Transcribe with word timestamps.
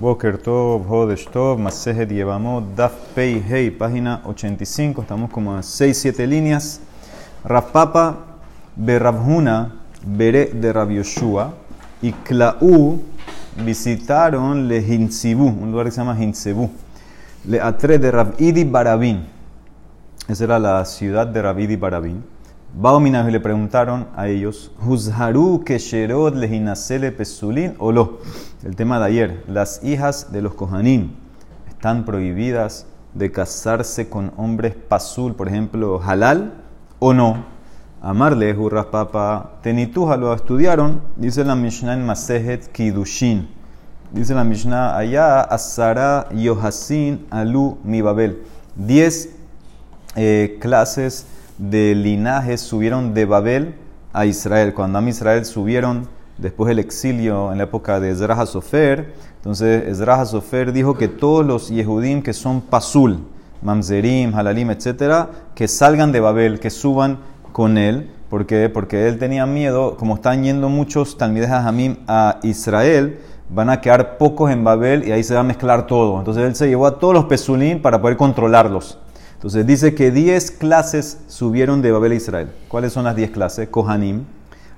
Boker 0.00 0.38
Tov, 0.38 0.88
Hodesh 0.88 1.28
Tov, 1.28 1.58
Masejet 1.58 2.10
Yevamot, 2.10 2.74
Daf 2.74 2.92
Pei 3.14 3.38
Hei, 3.38 3.70
página 3.70 4.22
85, 4.24 5.02
estamos 5.02 5.30
como 5.30 5.54
a 5.54 5.60
6-7 5.60 6.26
líneas. 6.26 6.80
Rafpapa, 7.44 8.16
Berabhuna, 8.76 9.74
Bere 10.02 10.46
de 10.54 10.72
Rab 10.72 10.90
Yoshua 10.90 11.52
y 12.00 12.12
Klaú 12.12 13.02
visitaron 13.62 14.68
Le 14.68 14.78
Hinsibu, 14.78 15.44
un 15.44 15.70
lugar 15.70 15.84
que 15.84 15.92
se 15.92 15.98
llama 15.98 16.16
Hinsebu. 16.18 16.70
Le 17.44 17.60
Atre 17.60 17.98
de 17.98 18.10
Rabidi 18.10 18.64
Barabin. 18.64 19.26
Esa 20.26 20.44
era 20.44 20.58
la 20.58 20.82
ciudad 20.86 21.26
de 21.26 21.42
Rabidi 21.42 21.76
Barabin. 21.76 22.24
Baominav 22.72 23.28
y 23.28 23.32
le 23.32 23.40
preguntaron 23.40 24.06
a 24.14 24.28
ellos, 24.28 24.70
Huzharu 24.80 25.64
Kesherod 25.64 26.36
Lehinasele 26.36 27.10
Pesulin 27.10 27.74
o 27.78 27.90
lo. 27.90 28.20
El 28.64 28.76
tema 28.76 29.00
de 29.00 29.06
ayer, 29.06 29.44
las 29.48 29.82
hijas 29.82 30.30
de 30.30 30.40
los 30.40 30.54
Kohanim 30.54 31.10
están 31.68 32.04
prohibidas 32.04 32.86
de 33.12 33.32
casarse 33.32 34.08
con 34.08 34.32
hombres 34.36 34.74
pasul, 34.74 35.34
por 35.34 35.48
ejemplo, 35.48 36.00
halal 36.00 36.62
o 37.00 37.12
no. 37.12 37.44
Amarle, 38.02 38.56
Hurras 38.56 38.86
Papa, 38.86 39.58
Tenituja 39.62 40.16
lo 40.16 40.32
estudiaron, 40.32 41.02
dice 41.16 41.44
la 41.44 41.56
Mishnah 41.56 41.94
en 41.94 42.06
Masejet 42.06 42.70
Kidushin. 42.70 43.48
Dice 44.12 44.32
la 44.32 44.44
Mishnah, 44.44 44.96
allá 44.96 45.40
Asara 45.40 46.28
Yohasin 46.32 47.26
Alu 47.30 47.78
Mi 47.82 48.00
Babel. 48.00 48.42
Diez 48.76 49.30
eh, 50.14 50.56
clases 50.60 51.26
de 51.60 51.94
linajes 51.94 52.62
subieron 52.62 53.12
de 53.12 53.26
Babel 53.26 53.74
a 54.14 54.24
Israel. 54.24 54.72
Cuando 54.72 54.98
a 54.98 55.02
Israel 55.02 55.44
subieron 55.44 56.08
después 56.38 56.68
del 56.68 56.78
exilio 56.78 57.52
en 57.52 57.58
la 57.58 57.64
época 57.64 58.00
de 58.00 58.10
Ezra 58.10 58.46
Sofer, 58.46 59.12
entonces 59.36 59.86
Ezra 59.86 60.24
Sofer 60.24 60.72
dijo 60.72 60.94
que 60.96 61.08
todos 61.08 61.44
los 61.44 61.68
Yehudim 61.68 62.22
que 62.22 62.32
son 62.32 62.62
Pasul, 62.62 63.18
Mamzerim, 63.60 64.34
Halalim, 64.34 64.70
etcétera, 64.70 65.28
que 65.54 65.68
salgan 65.68 66.12
de 66.12 66.20
Babel, 66.20 66.60
que 66.60 66.70
suban 66.70 67.18
con 67.52 67.76
él. 67.76 68.10
¿Por? 68.30 68.46
Porque 68.72 69.08
él 69.08 69.18
tenía 69.18 69.44
miedo, 69.44 69.96
como 69.98 70.14
están 70.14 70.42
yendo 70.42 70.70
muchos 70.70 71.18
Talmides 71.18 71.50
Hamim 71.50 71.96
a 72.06 72.38
Israel, 72.42 73.18
van 73.50 73.68
a 73.68 73.80
quedar 73.82 74.16
pocos 74.16 74.50
en 74.50 74.64
Babel 74.64 75.06
y 75.06 75.12
ahí 75.12 75.22
se 75.22 75.34
va 75.34 75.40
a 75.40 75.42
mezclar 75.42 75.86
todo. 75.86 76.20
Entonces 76.20 76.44
él 76.44 76.54
se 76.54 76.68
llevó 76.68 76.86
a 76.86 76.98
todos 76.98 77.12
los 77.12 77.24
Pesulim 77.26 77.82
para 77.82 78.00
poder 78.00 78.16
controlarlos. 78.16 78.98
Entonces 79.40 79.66
dice 79.66 79.94
que 79.94 80.10
10 80.10 80.50
clases 80.50 81.16
subieron 81.26 81.80
de 81.80 81.90
Babel 81.90 82.12
a 82.12 82.14
Israel. 82.16 82.48
¿Cuáles 82.68 82.92
son 82.92 83.04
las 83.04 83.16
10 83.16 83.30
clases? 83.30 83.70
Kohanim, 83.70 84.24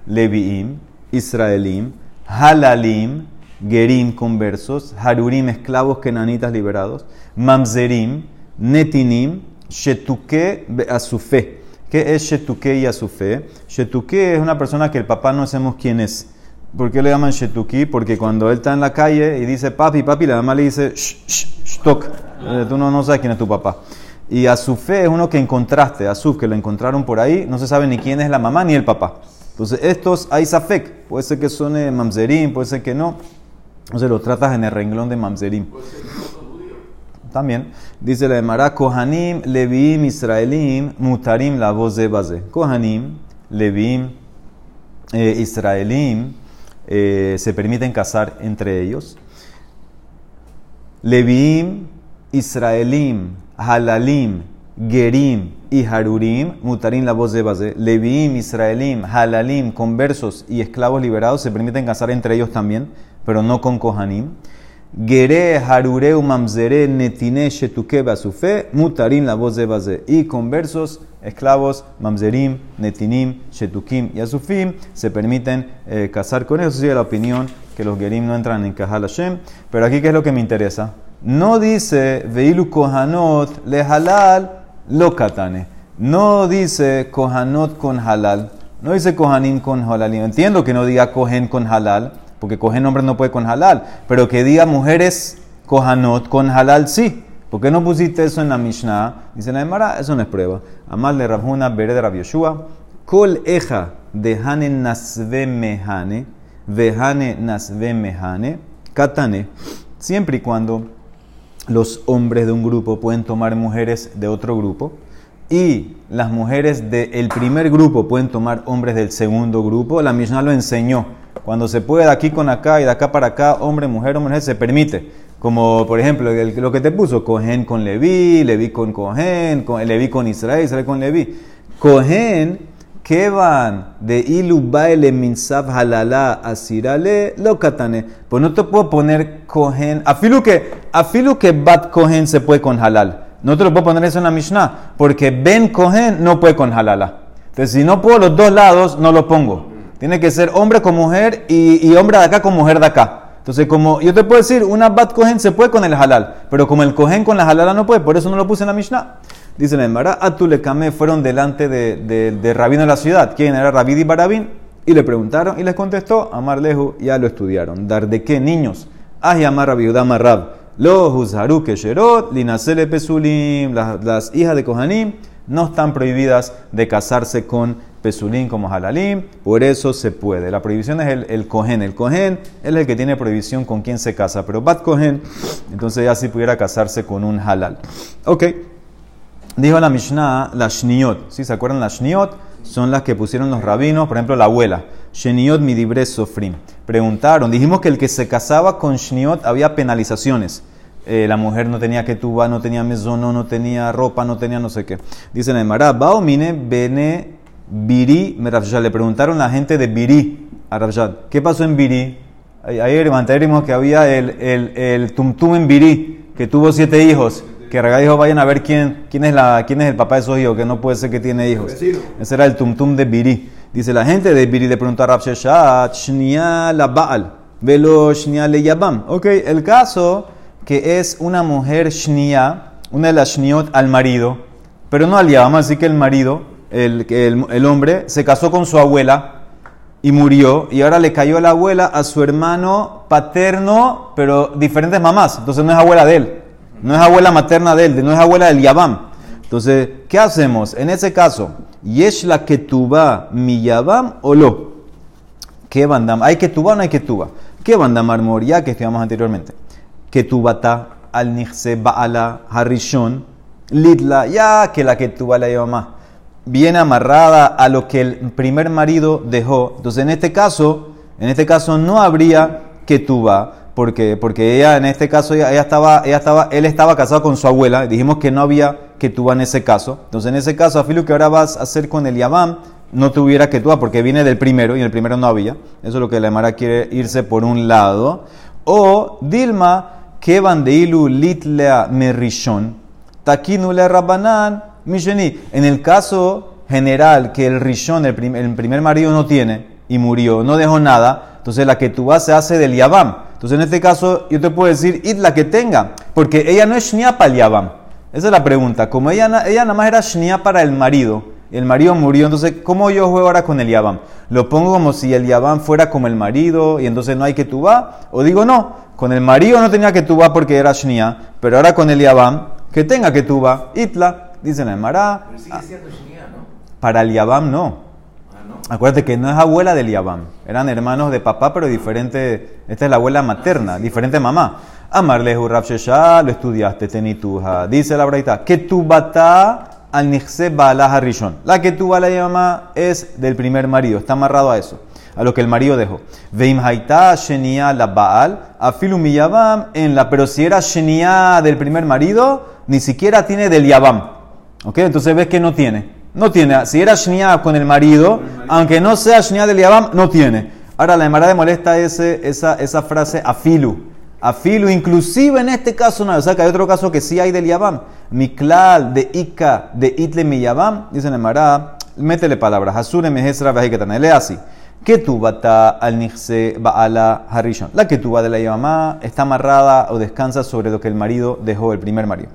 Leviim, 0.07 0.77
Israelim, 1.11 1.91
Halalim, 2.29 3.27
Gerim 3.69 4.13
conversos, 4.15 4.95
Harurim 4.97 5.49
esclavos 5.49 5.99
kenanitas 5.99 6.53
liberados, 6.53 7.05
Mamzerim, 7.35 8.27
Netinim, 8.57 9.41
Shetuke 9.69 10.65
Asufe. 10.89 11.59
¿Qué 11.91 12.15
es 12.15 12.23
Shetuke 12.23 12.77
y 12.77 12.87
Asufe? 12.87 13.49
Shetuke 13.69 14.35
es 14.35 14.39
una 14.39 14.57
persona 14.57 14.93
que 14.93 14.99
el 14.99 15.07
papá 15.07 15.33
no 15.33 15.45
sabemos 15.45 15.75
quién 15.75 15.99
es. 15.99 16.29
¿Por 16.77 16.93
qué 16.93 17.03
le 17.03 17.11
llaman 17.11 17.33
Shetuki? 17.33 17.87
Porque 17.87 18.17
cuando 18.17 18.49
él 18.49 18.59
está 18.59 18.73
en 18.73 18.79
la 18.79 18.93
calle 18.93 19.39
y 19.39 19.45
dice 19.45 19.73
papi, 19.73 20.05
papi, 20.05 20.27
la 20.27 20.37
mamá 20.37 20.55
le 20.55 20.63
dice 20.63 20.93
shtok. 20.95 22.07
Tú 22.69 22.79
no, 22.79 22.93
no 22.93 23.03
sabes 23.03 23.21
quién 23.21 23.33
es 23.33 23.39
tu 23.39 23.49
papá. 23.49 23.79
Y 24.31 24.47
Azufé 24.47 25.03
es 25.03 25.09
uno 25.09 25.29
que 25.29 25.39
encontraste, 25.39 26.09
Azuf, 26.09 26.39
que 26.39 26.49
lo 26.49 26.55
encontraron 26.55 27.05
por 27.05 27.21
ahí, 27.21 27.47
no 27.49 27.59
se 27.59 27.67
sabe 27.67 27.87
ni 27.87 27.99
quién 27.99 28.21
es 28.21 28.31
la 28.31 28.39
mamá 28.39 28.65
ni 28.65 28.75
el 28.75 28.85
papá. 28.85 29.21
Entonces, 29.51 29.81
estos 29.83 30.29
hay 30.31 30.47
Safek, 30.47 31.07
puede 31.09 31.23
ser 31.23 31.39
que 31.39 31.49
son 31.49 31.77
eh, 31.77 31.91
Mamzerim, 31.91 32.55
puede 32.55 32.67
ser 32.67 32.83
que 32.83 32.95
no. 32.95 33.17
Entonces, 33.87 34.09
lo 34.09 34.21
tratas 34.21 34.55
en 34.55 34.65
el 34.65 34.71
renglón 34.71 35.09
de 35.09 35.17
Mamzerim. 35.17 35.67
También 37.33 37.73
dice 38.01 38.29
la 38.29 38.37
de 38.37 38.43
Mará, 38.43 38.75
Kohanim, 38.75 39.43
Leviim, 39.45 40.05
Israelim, 40.05 40.93
Mutarim, 40.99 41.59
la 41.59 41.73
voz 41.73 41.97
de 41.97 42.09
base. 42.09 42.43
Kohanim, 42.51 43.19
Leviim, 43.51 44.11
eh, 45.13 45.37
Israelim, 45.39 46.35
eh, 46.87 47.37
se 47.39 47.55
permiten 47.55 47.93
casar 47.93 48.39
entre 48.41 48.83
ellos. 48.83 49.17
Leviim, 51.03 51.87
Israelim, 52.33 53.31
Halalim, 53.67 54.43
Gerim 54.89 55.51
y 55.71 55.85
Harurim, 55.85 56.55
Mutarim 56.63 57.05
la 57.05 57.13
voz 57.13 57.33
de 57.33 57.43
base, 57.43 57.75
Leviim, 57.77 58.37
Israelim, 58.37 59.05
Halalim, 59.05 59.73
conversos 59.73 60.45
y 60.49 60.61
esclavos 60.61 61.01
liberados 61.01 61.43
se 61.43 61.51
permiten 61.51 61.87
casar 61.87 62.11
entre 62.11 62.35
ellos 62.35 62.51
también, 62.51 62.89
pero 63.25 63.43
no 63.43 63.61
con 63.61 63.79
Kohanim. 63.79 64.31
Gere, 65.07 65.57
Harureu, 65.57 66.21
Mamzere, 66.21 66.87
Netine, 66.87 67.49
Shetuke, 67.49 68.03
Basufe, 68.03 68.69
Mutarim 68.73 69.25
la 69.25 69.35
voz 69.35 69.57
de 69.57 69.65
base. 69.65 70.05
Y 70.07 70.25
conversos, 70.25 71.01
esclavos, 71.23 71.85
Mamzerim, 71.99 72.59
Netinim, 72.79 73.41
Shetukim 73.51 74.11
y 74.15 74.21
Asufim 74.21 74.75
se 74.93 75.11
permiten 75.11 75.71
eh, 75.87 76.11
casar 76.13 76.45
con 76.45 76.61
ellos. 76.61 76.75
Sigue 76.75 76.95
la 76.95 77.01
opinión 77.01 77.47
que 77.77 77.85
los 77.85 77.99
Gerim 77.99 78.27
no 78.27 78.35
entran 78.35 78.65
en 78.65 78.73
Kahal 78.73 79.03
Hashem. 79.03 79.39
Pero 79.71 79.87
aquí, 79.87 80.03
¿qué 80.03 80.09
es 80.09 80.15
lo 80.15 80.23
que 80.23 80.33
me 80.33 80.41
interesa? 80.41 80.95
No 81.25 81.61
dice 81.61 82.27
Veilu 82.29 82.69
Kohanot 82.69 83.65
le 83.65 83.83
halal 83.83 84.65
lo 84.89 85.15
katane. 85.15 85.69
No 85.97 86.49
dice 86.49 87.11
Kohanot 87.13 87.79
con 87.79 88.01
halal. 88.01 88.51
No 88.81 88.93
dice 88.93 89.15
Kohanim 89.15 89.61
con 89.61 89.83
halal. 89.83 90.13
Entiendo 90.15 90.65
que 90.65 90.75
no 90.75 90.85
diga 90.85 91.13
Kohen 91.13 91.47
con 91.47 91.69
halal, 91.69 92.15
porque 92.41 92.59
Kohen 92.59 92.85
hombre 92.87 93.05
no 93.05 93.17
puede 93.17 93.31
con 93.31 93.47
halal. 93.47 93.85
Pero 94.09 94.27
que 94.27 94.43
diga 94.43 94.67
mujeres 94.67 95.39
Kohanot 95.67 96.29
con 96.29 96.51
halal 96.51 96.89
sí. 96.89 97.25
¿Por 97.51 97.61
qué 97.61 97.71
no 97.71 97.85
pusiste 97.85 98.25
eso 98.25 98.41
en 98.41 98.49
la 98.49 98.59
Mishnah? 98.59 99.31
Dice 99.37 99.53
la 99.53 100.01
eso 100.01 100.17
no 100.17 100.23
es 100.23 100.29
prueba. 100.29 100.61
Amal 100.91 101.19
de 101.19 101.29
Rabhuna, 101.29 101.69
Bere 101.69 101.95
de 101.95 102.01
Rabbi 102.01 102.19
Yoshua. 102.19 102.67
Kol 103.05 103.43
eja 103.45 103.91
de 104.13 104.41
Hane 104.45 104.71
nasve 104.71 105.47
mehane, 105.47 106.27
vehane 106.67 107.37
nasve 107.39 107.95
mehane, 107.95 108.59
katane. 108.93 109.49
Siempre 109.99 110.39
y 110.39 110.41
cuando 110.41 111.02
los 111.69 112.03
hombres 112.07 112.47
de 112.47 112.53
un 112.53 112.63
grupo 112.63 113.01
pueden 113.01 113.25
tomar 113.25 113.55
mujeres 113.57 114.13
de 114.15 114.29
otro 114.29 114.57
grupo 114.57 114.93
y 115.49 115.97
las 116.09 116.31
mujeres 116.31 116.91
del 116.91 117.29
primer 117.29 117.71
grupo 117.71 118.09
pueden 118.09 118.29
tomar 118.29 118.63
hombres 118.65 118.95
del 118.95 119.11
segundo 119.13 119.63
grupo. 119.63 120.01
La 120.01 120.13
Mishnah 120.13 120.41
lo 120.41 120.51
enseñó. 120.51 121.05
Cuando 121.45 121.69
se 121.69 121.81
puede 121.81 122.07
de 122.07 122.11
aquí 122.11 122.31
con 122.31 122.49
acá 122.49 122.81
y 122.81 122.85
de 122.85 122.91
acá 122.91 123.13
para 123.13 123.29
acá, 123.29 123.55
hombre, 123.61 123.87
mujer, 123.87 124.17
hombre, 124.17 124.41
se 124.41 124.55
permite. 124.55 125.11
Como 125.39 125.87
por 125.87 126.01
ejemplo 126.01 126.31
lo 126.33 126.73
que 126.73 126.81
te 126.81 126.91
puso, 126.91 127.25
Cohen 127.25 127.65
con 127.65 127.85
Leví, 127.85 128.45
Leví 128.45 128.71
con 128.71 128.93
Cohen, 128.93 129.67
Leví 129.85 130.09
con 130.09 130.27
Israel, 130.27 130.65
Israel 130.65 130.85
con 130.85 131.01
Leví. 131.01 131.37
Cohen 131.79 132.59
que 133.03 133.31
van 133.31 133.95
de 134.01 134.21
ilu 134.21 134.61
baile 134.61 135.11
minsav 135.13 135.71
halala 135.71 136.41
asirale 136.45 137.35
lo 137.37 137.59
katane. 137.59 138.05
Pues 138.29 138.41
no 138.41 138.55
te 138.55 138.63
puedo 138.63 138.89
poner 138.91 139.47
cohen. 139.47 140.03
Afilu 140.05 140.43
que, 140.43 140.73
afilu 140.93 141.39
que 141.39 141.53
bat 141.53 141.91
cohen 141.91 142.27
se 142.27 142.41
puede 142.41 142.61
con 142.61 142.79
halal. 142.79 143.25
No 143.43 143.57
te 143.57 143.65
lo 143.65 143.73
puedo 143.73 143.85
poner 143.85 144.05
eso 144.05 144.19
en 144.19 144.25
la 144.25 144.31
Mishnah. 144.31 144.93
Porque 144.97 145.31
ben 145.31 145.69
cohen 145.69 146.23
no 146.23 146.39
puede 146.39 146.55
con 146.55 146.73
halala. 146.73 147.19
Entonces, 147.49 147.73
si 147.73 147.85
no 147.85 148.01
puedo 148.01 148.19
los 148.19 148.37
dos 148.37 148.53
lados, 148.53 148.99
no 148.99 149.13
lo 149.13 149.27
pongo. 149.27 149.73
Tiene 149.99 150.21
que 150.21 150.31
ser 150.31 150.51
hombre 150.55 150.81
con 150.81 150.95
mujer 150.95 151.45
y, 151.49 151.87
y 151.87 151.97
hombre 151.97 152.19
de 152.19 152.25
acá 152.25 152.41
con 152.41 152.55
mujer 152.55 152.81
de 152.81 152.87
acá. 152.87 153.23
Entonces, 153.39 153.67
como 153.67 154.01
yo 154.01 154.15
te 154.15 154.23
puedo 154.23 154.41
decir, 154.41 154.63
una 154.63 154.89
bat 154.89 155.13
cohen 155.13 155.41
se 155.41 155.51
puede 155.51 155.71
con 155.71 155.85
el 155.85 155.93
halal. 155.95 156.37
Pero 156.49 156.69
como 156.69 156.85
el 156.85 156.95
cohen 156.95 157.25
con 157.25 157.37
la 157.37 157.45
halala 157.45 157.75
no 157.75 157.85
puede, 157.85 157.99
por 157.99 158.17
eso 158.17 158.31
no 158.31 158.37
lo 158.37 158.47
puse 158.47 158.63
en 158.63 158.69
la 158.69 158.73
Mishnah. 158.73 159.17
Dice 159.59 159.77
la 159.77 159.85
Emara, 159.85 160.19
Atulekame 160.21 160.93
fueron 160.93 161.23
delante 161.23 161.69
de, 161.69 161.97
de, 162.41 162.55
Rabino 162.55 162.83
de 162.83 162.87
la 162.87 162.97
ciudad. 162.97 163.35
¿Quién 163.37 163.55
era 163.55 163.71
Rabidi 163.71 164.03
Barabín? 164.03 164.49
Y 164.87 164.95
le 164.95 165.05
preguntaron 165.05 165.61
y 165.61 165.63
les 165.63 165.75
contestó, 165.75 166.31
Amar 166.33 166.61
Lehu, 166.61 166.95
ya 166.99 167.19
lo 167.19 167.27
estudiaron. 167.27 167.87
¿Dar 167.87 168.09
de 168.09 168.23
qué 168.23 168.41
niños? 168.41 168.89
Ah, 169.21 169.37
Amar 169.47 169.69
Rabiudama 169.69 170.19
Rab. 170.19 170.63
Lo 170.79 171.15
Huzharu 171.15 171.63
Kesherot, 171.63 172.33
Linasele 172.33 172.87
Pesulim, 172.87 173.75
las, 173.75 174.35
hijas 174.35 174.57
de 174.57 174.65
Kohanim 174.65 175.13
no 175.47 175.67
están 175.67 175.93
prohibidas 175.93 176.55
de 176.73 176.89
casarse 176.89 177.47
con 177.47 177.77
Pesulim 178.01 178.49
como 178.49 178.73
Halalim, 178.73 179.23
por 179.45 179.63
eso 179.63 179.93
se 179.93 180.13
puede. 180.13 180.51
La 180.51 180.63
prohibición 180.63 181.01
es 181.03 181.09
el, 181.09 181.25
el. 181.25 181.31
El 181.31 181.47
Kohen 181.47 181.83
es 181.83 182.39
el 182.65 182.87
que 182.87 182.97
tiene 182.97 183.17
prohibición 183.17 183.65
con 183.67 183.83
quién 183.83 183.99
se 183.99 184.15
casa, 184.15 184.47
pero 184.47 184.63
Bat 184.63 184.83
Kohen, 184.83 185.21
entonces 185.71 186.05
ya 186.05 186.15
sí 186.15 186.29
pudiera 186.29 186.57
casarse 186.57 187.05
con 187.05 187.23
un 187.23 187.39
Halal. 187.39 187.79
Ok. 188.25 188.45
Dijo 189.57 189.79
la 189.79 189.91
Mishnah, 189.91 190.51
la 190.55 190.69
Shniot. 190.69 191.31
¿Sí? 191.31 191.45
¿Se 191.45 191.53
acuerdan? 191.53 191.81
Las 191.81 192.01
Shniot 192.01 192.37
son 192.63 192.91
las 192.91 193.03
que 193.03 193.15
pusieron 193.15 193.51
los 193.51 193.63
rabinos, 193.63 194.09
por 194.09 194.17
ejemplo, 194.17 194.37
la 194.37 194.45
abuela. 194.45 194.85
Shniot 195.13 195.61
midibre 195.61 196.07
sofrim. 196.07 196.55
Preguntaron, 196.87 197.51
dijimos 197.51 197.81
que 197.81 197.89
el 197.89 197.99
que 197.99 198.09
se 198.09 198.29
casaba 198.29 198.79
con 198.79 198.97
Shniot 198.97 199.45
había 199.45 199.75
penalizaciones. 199.75 200.63
Eh, 201.05 201.27
la 201.29 201.37
mujer 201.37 201.69
no 201.69 201.79
tenía 201.79 202.05
que 202.05 202.15
tuba, 202.15 202.49
no 202.49 202.61
tenía 202.61 202.83
mesono, 202.85 203.33
no 203.33 203.47
tenía 203.47 203.93
ropa, 203.93 204.25
no 204.25 204.39
tenía 204.39 204.59
no 204.59 204.71
sé 204.71 204.85
qué. 204.85 204.99
Dicen 205.33 205.57
en 205.57 205.67
Mará, 205.67 205.93
Baomine 205.93 206.53
bene 206.53 207.33
biri 207.69 208.39
Le 208.39 208.91
preguntaron 208.91 209.39
la 209.39 209.51
gente 209.51 209.77
de 209.77 209.87
biri 209.87 210.49
a 210.71 210.79
¿Qué 211.29 211.43
pasó 211.43 211.65
en 211.65 211.77
biri? 211.77 212.19
Ayer 212.65 213.11
mantenimos 213.11 213.65
que 213.65 213.73
había 213.73 214.09
el, 214.17 214.31
el, 214.41 214.77
el 214.77 215.13
Tumtum 215.15 215.57
en 215.57 215.67
Birí, 215.67 216.31
que 216.37 216.47
tuvo 216.47 216.73
siete 216.73 217.03
hijos. 217.03 217.43
Que 217.73 217.81
Raga 217.81 217.97
dijo, 217.97 218.19
vayan 218.19 218.39
a 218.39 218.45
ver 218.45 218.63
quién, 218.63 219.07
quién, 219.11 219.25
es 219.25 219.33
la, 219.33 219.65
quién 219.67 219.81
es 219.81 219.89
el 219.89 219.97
papá 219.97 220.17
de 220.17 220.21
esos 220.21 220.39
hijos, 220.39 220.55
que 220.59 220.67
no 220.67 220.79
puede 220.79 220.95
ser 220.95 221.09
que 221.09 221.21
tiene 221.21 221.49
hijos. 221.49 221.73
Ese 221.73 222.35
era 222.35 222.45
el 222.45 222.55
Tumtum 222.55 222.95
de 222.97 223.07
Birí. 223.07 223.51
Dice 223.73 223.95
la 223.95 224.05
gente 224.05 224.35
de 224.35 224.45
Birí 224.45 224.69
le 224.69 224.77
pregunta 224.77 225.05
a 225.05 225.07
Rav 225.07 225.23
Sheshat, 225.23 225.95
Shnia 225.95 226.75
la 226.75 226.89
Baal, 226.89 227.33
velo 227.63 228.13
Shnia 228.13 228.47
le 228.47 228.63
Yabam. 228.63 229.05
Ok, 229.09 229.25
el 229.25 229.63
caso 229.63 230.29
que 230.67 231.01
es 231.01 231.17
una 231.19 231.43
mujer 231.43 231.89
Shnia, 231.89 232.73
una 232.91 233.07
de 233.07 233.15
las 233.15 233.39
Shniot 233.39 233.71
al 233.73 233.89
marido, 233.89 234.37
pero 234.91 235.07
no 235.07 235.17
al 235.17 235.31
Yabam, 235.31 235.55
así 235.55 235.79
que 235.79 235.87
el 235.87 235.95
marido, 235.95 236.43
el, 236.71 237.07
el, 237.09 237.47
el 237.49 237.65
hombre, 237.65 238.05
se 238.07 238.23
casó 238.23 238.51
con 238.51 238.67
su 238.67 238.79
abuela 238.79 239.45
y 240.03 240.13
murió, 240.13 240.69
y 240.71 240.83
ahora 240.83 240.99
le 240.99 241.15
cayó 241.15 241.41
la 241.41 241.51
abuela 241.51 241.87
a 241.87 242.05
su 242.05 242.23
hermano 242.23 243.07
paterno, 243.09 244.13
pero 244.15 244.49
diferentes 244.57 245.01
mamás. 245.01 245.39
Entonces 245.39 245.65
no 245.65 245.73
es 245.73 245.79
abuela 245.79 246.05
de 246.05 246.17
él, 246.17 246.42
no 246.83 246.95
es 246.95 247.01
abuela 247.01 247.31
materna 247.31 247.75
de 247.75 247.87
él, 247.87 248.05
no 248.05 248.13
es 248.13 248.19
abuela 248.19 248.47
del 248.47 248.61
Yabam. 248.61 249.11
Entonces, 249.43 249.89
¿qué 250.09 250.19
hacemos? 250.19 250.75
En 250.75 250.91
ese 250.91 251.13
caso, 251.13 251.51
¿yesh 251.83 252.25
la 252.25 252.45
ketuba 252.45 253.29
mi 253.33 253.63
Yabam 253.63 254.15
o 254.23 254.35
lo? 254.35 254.73
¿Qué 255.69 255.87
bandam? 255.87 256.23
¿Hay 256.23 256.37
ketuba 256.37 256.73
o 256.73 256.77
no 256.77 256.83
hay 256.83 256.89
ketuba? 256.89 257.29
¿Qué 257.65 257.77
bandam 257.77 258.41
ya 258.43 258.63
que 258.63 258.73
estudiamos 258.73 259.01
anteriormente? 259.01 259.55
Ketubata 260.11 260.89
al 261.13 261.35
nixse 261.35 261.77
ba'ala 261.77 262.41
harishon 262.51 263.25
litla, 263.71 264.27
ya 264.27 264.73
que 264.73 264.85
la 264.85 264.97
ketuba 264.97 265.39
la 265.39 265.49
lleva 265.49 265.67
más 265.67 265.87
viene 266.45 266.79
amarrada 266.79 267.47
a 267.47 267.69
lo 267.69 267.89
que 267.89 268.01
el 268.01 268.17
primer 268.33 268.71
marido 268.71 269.23
dejó. 269.25 269.75
Entonces, 269.77 270.03
en 270.03 270.11
este 270.11 270.33
caso, 270.33 270.91
en 271.19 271.29
este 271.29 271.47
caso 271.47 271.79
no 271.79 272.03
habría 272.03 272.63
que 272.87 272.99
tuba, 272.99 273.62
porque, 273.75 274.17
porque 274.17 274.57
ella, 274.57 274.77
en 274.77 274.85
este 274.85 275.09
caso, 275.09 275.35
ella, 275.35 275.53
estaba, 275.61 276.03
ella 276.05 276.19
estaba, 276.19 276.49
él 276.53 276.65
estaba 276.65 276.97
casado 276.97 277.23
con 277.23 277.37
su 277.37 277.47
abuela. 277.47 277.87
Dijimos 277.87 278.19
que 278.19 278.31
no 278.31 278.43
había 278.43 278.79
que 278.99 279.09
tuba 279.11 279.33
en 279.33 279.41
ese 279.41 279.65
caso. 279.65 280.01
Entonces, 280.05 280.29
en 280.29 280.37
ese 280.37 280.57
caso, 280.57 280.79
afilo 280.79 281.05
que 281.05 281.13
ahora 281.13 281.29
vas 281.29 281.57
a 281.57 281.63
hacer 281.63 281.89
con 281.89 282.07
el 282.07 282.17
Yabam, 282.17 282.59
no 282.93 283.11
tuviera 283.11 283.49
que 283.49 283.61
tuba, 283.61 283.81
porque 283.81 284.03
viene 284.03 284.23
del 284.23 284.37
primero 284.37 284.77
y 284.77 284.81
en 284.81 284.85
el 284.85 284.91
primero 284.91 285.17
no 285.17 285.27
había. 285.27 285.57
Eso 285.83 285.97
es 285.97 286.01
lo 286.01 286.09
que 286.09 286.21
la 286.21 286.29
Emara 286.29 286.53
quiere 286.53 286.89
irse 286.93 287.23
por 287.23 287.45
un 287.45 287.67
lado. 287.67 288.25
O 288.65 289.19
Dilma, 289.23 290.03
que 290.21 290.41
bandeilu 290.41 291.09
litlea 291.09 291.89
merishon, 291.91 292.77
takinule 293.25 293.89
rabanan 293.89 294.63
Misheni, 294.85 295.41
en 295.53 295.65
el 295.65 295.81
caso 295.81 296.55
general 296.69 297.33
que 297.33 297.47
el 297.47 297.61
rishon, 297.61 298.05
el, 298.07 298.15
primer 298.15 298.81
marido 298.81 299.13
no 299.13 299.27
tiene 299.27 299.67
y 299.89 299.99
murió, 299.99 300.43
no 300.43 300.57
dejó 300.57 300.81
nada, 300.81 301.37
entonces 301.39 301.67
la 301.67 301.79
que 301.79 301.89
vas 301.89 302.25
se 302.25 302.33
hace 302.33 302.59
del 302.59 302.75
yabam. 302.75 303.17
Entonces 303.43 303.59
en 303.59 303.65
este 303.65 303.81
caso 303.81 304.29
yo 304.31 304.41
te 304.41 304.51
puedo 304.51 304.69
decir, 304.69 305.01
id 305.03 305.17
la 305.17 305.35
que 305.35 305.43
tenga, 305.43 305.97
porque 306.15 306.45
ella 306.47 306.65
no 306.65 306.77
es 306.77 306.85
shnia 306.85 307.19
para 307.19 307.33
el 307.33 307.39
yabam. 307.39 307.71
Esa 308.13 308.29
es 308.29 308.31
la 308.31 308.45
pregunta. 308.45 308.89
Como 308.89 309.11
ella, 309.11 309.43
ella 309.49 309.65
nada 309.65 309.75
más 309.75 309.89
era 309.89 310.01
shnia 310.01 310.45
para 310.45 310.63
el 310.63 310.71
marido, 310.71 311.25
el 311.51 311.65
marido 311.65 311.93
murió, 311.97 312.27
entonces 312.27 312.55
¿cómo 312.63 312.89
yo 312.93 313.11
juego 313.11 313.27
ahora 313.27 313.43
con 313.43 313.59
el 313.59 313.67
yabam? 313.67 313.99
¿Lo 314.31 314.49
pongo 314.49 314.71
como 314.71 314.93
si 314.93 315.13
el 315.13 315.27
yabam 315.27 315.59
fuera 315.59 315.91
como 315.91 316.07
el 316.07 316.15
marido 316.15 316.79
y 316.79 316.87
entonces 316.87 317.17
no 317.17 317.25
hay 317.25 317.35
que 317.35 317.45
tuba? 317.45 318.03
¿O 318.13 318.23
digo 318.23 318.45
no? 318.45 318.77
Con 318.95 319.13
el 319.13 319.21
marido 319.21 319.61
no 319.61 319.69
tenía 319.69 319.93
que 319.93 320.03
tuba 320.03 320.33
porque 320.33 320.57
era 320.57 320.71
shnia, 320.71 321.33
pero 321.41 321.57
ahora 321.57 321.75
con 321.75 321.91
el 321.91 321.99
yabam, 321.99 322.47
que 322.71 322.85
tenga 322.85 323.13
que 323.13 323.25
tuba, 323.25 323.73
itla. 323.75 324.29
Dice 324.41 324.65
la 324.65 324.75
Emara. 324.75 325.25
Pero 325.27 325.39
sigue 325.41 325.63
siendo 325.63 325.89
¿no? 325.89 326.47
Para 326.79 327.03
el 327.03 327.13
Yabam 327.13 327.51
no. 327.51 327.92
Acuérdate 328.69 329.05
que 329.05 329.17
no 329.17 329.29
es 329.29 329.37
abuela 329.37 329.75
del 329.75 329.89
Yabam. 329.89 330.21
Eran 330.47 330.69
hermanos 330.69 331.11
de 331.11 331.21
papá, 331.21 331.53
pero 331.53 331.67
diferente. 331.67 332.61
Esta 332.69 332.85
es 332.85 332.91
la 332.91 332.97
abuela 332.97 333.23
materna, 333.23 333.79
diferente 333.79 334.21
mamá. 334.21 334.61
Amarle 334.91 335.35
Rav 335.35 335.65
Shesha, 335.65 336.23
lo 336.23 336.31
estudiaste, 336.31 336.87
tenituja. 336.87 337.67
Dice 337.67 337.97
la 337.97 338.05
braita, 338.05 338.45
que 338.45 338.59
tu 338.59 338.85
bata 338.85 339.89
al 339.91 340.11
nixse 340.11 340.51
bala 340.51 340.87
harishon. 340.87 341.37
La 341.45 341.61
que 341.61 341.73
tu 341.73 341.89
bala 341.89 342.09
llama 342.09 342.71
es 342.75 343.21
del 343.21 343.37
primer 343.37 343.69
marido, 343.69 343.99
está 343.99 344.15
amarrado 344.15 344.51
a 344.51 344.59
eso, 344.59 344.81
a 345.15 345.23
lo 345.23 345.35
que 345.35 345.41
el 345.41 345.49
marido 345.49 345.77
dejó. 345.77 346.01
Veim 346.33 346.59
haita 346.61 347.15
shenia 347.15 347.73
la 347.73 347.87
baal, 347.87 348.39
afilu 348.59 348.99
mi 348.99 349.13
yabam 349.13 349.67
en 349.75 349.95
la, 349.95 350.09
pero 350.09 350.27
si 350.27 350.45
era 350.45 350.61
shenia 350.61 351.41
del 351.43 351.59
primer 351.59 351.85
marido, 351.85 352.49
ni 352.67 352.81
siquiera 352.81 353.27
tiene 353.27 353.49
del 353.49 353.67
yabam. 353.67 354.11
¿Ok? 354.65 354.79
Entonces 354.79 355.15
ves 355.15 355.27
que 355.27 355.41
no 355.41 355.53
tiene. 355.53 356.02
No 356.15 356.31
tiene. 356.31 356.67
Si 356.67 356.81
era 356.81 356.95
Shnia 356.95 357.41
con 357.43 357.57
el 357.57 357.65
marido, 357.65 358.21
aunque 358.49 358.81
no 358.81 358.97
sea 358.97 359.21
Shnia 359.21 359.47
del 359.47 359.59
Yabam, 359.59 359.91
no 359.95 360.11
tiene. 360.11 360.51
Ahora 360.77 360.97
la 360.97 361.07
Emara 361.07 361.29
de 361.29 361.35
molesta 361.35 361.79
ese, 361.79 362.21
esa, 362.29 362.55
esa 362.55 362.83
frase 362.83 363.23
afilu. 363.25 363.91
Afilu, 364.21 364.69
inclusive 364.69 365.41
en 365.41 365.49
este 365.49 365.75
caso 365.75 366.05
no. 366.05 366.15
O 366.17 366.21
sea 366.21 366.35
que 366.35 366.43
hay 366.43 366.49
otro 366.49 366.67
caso 366.67 366.93
que 366.93 367.01
sí 367.01 367.19
hay 367.19 367.33
del 367.33 367.47
Yabam. 367.47 367.81
Miklal 368.11 368.93
de 368.93 369.11
Ika 369.13 369.71
de 369.73 369.95
Itle 369.97 370.25
mi 370.25 370.41
Yabam. 370.41 370.89
Dice 370.91 371.09
la 371.09 371.17
Emara, 371.17 371.77
métele 371.97 372.37
palabras. 372.37 372.77
Asure 372.77 373.09
mehesra 373.09 373.53
vejikatan. 373.53 374.01
Lee 374.01 374.09
así. 374.09 374.39
Ketubata 374.85 375.71
al 375.71 375.99
nixse 375.99 376.57
ba'ala 376.59 377.23
harishon. 377.31 377.71
La 377.73 377.87
ketuba 377.87 378.21
de 378.21 378.29
la 378.29 378.39
Yabamá 378.41 378.99
está 379.01 379.23
amarrada 379.23 379.87
o 379.91 379.99
descansa 379.99 380.43
sobre 380.43 380.71
lo 380.71 380.81
que 380.81 380.89
el 380.89 380.95
marido 380.95 381.39
dejó, 381.41 381.73
el 381.73 381.79
primer 381.79 382.07
marido. 382.07 382.31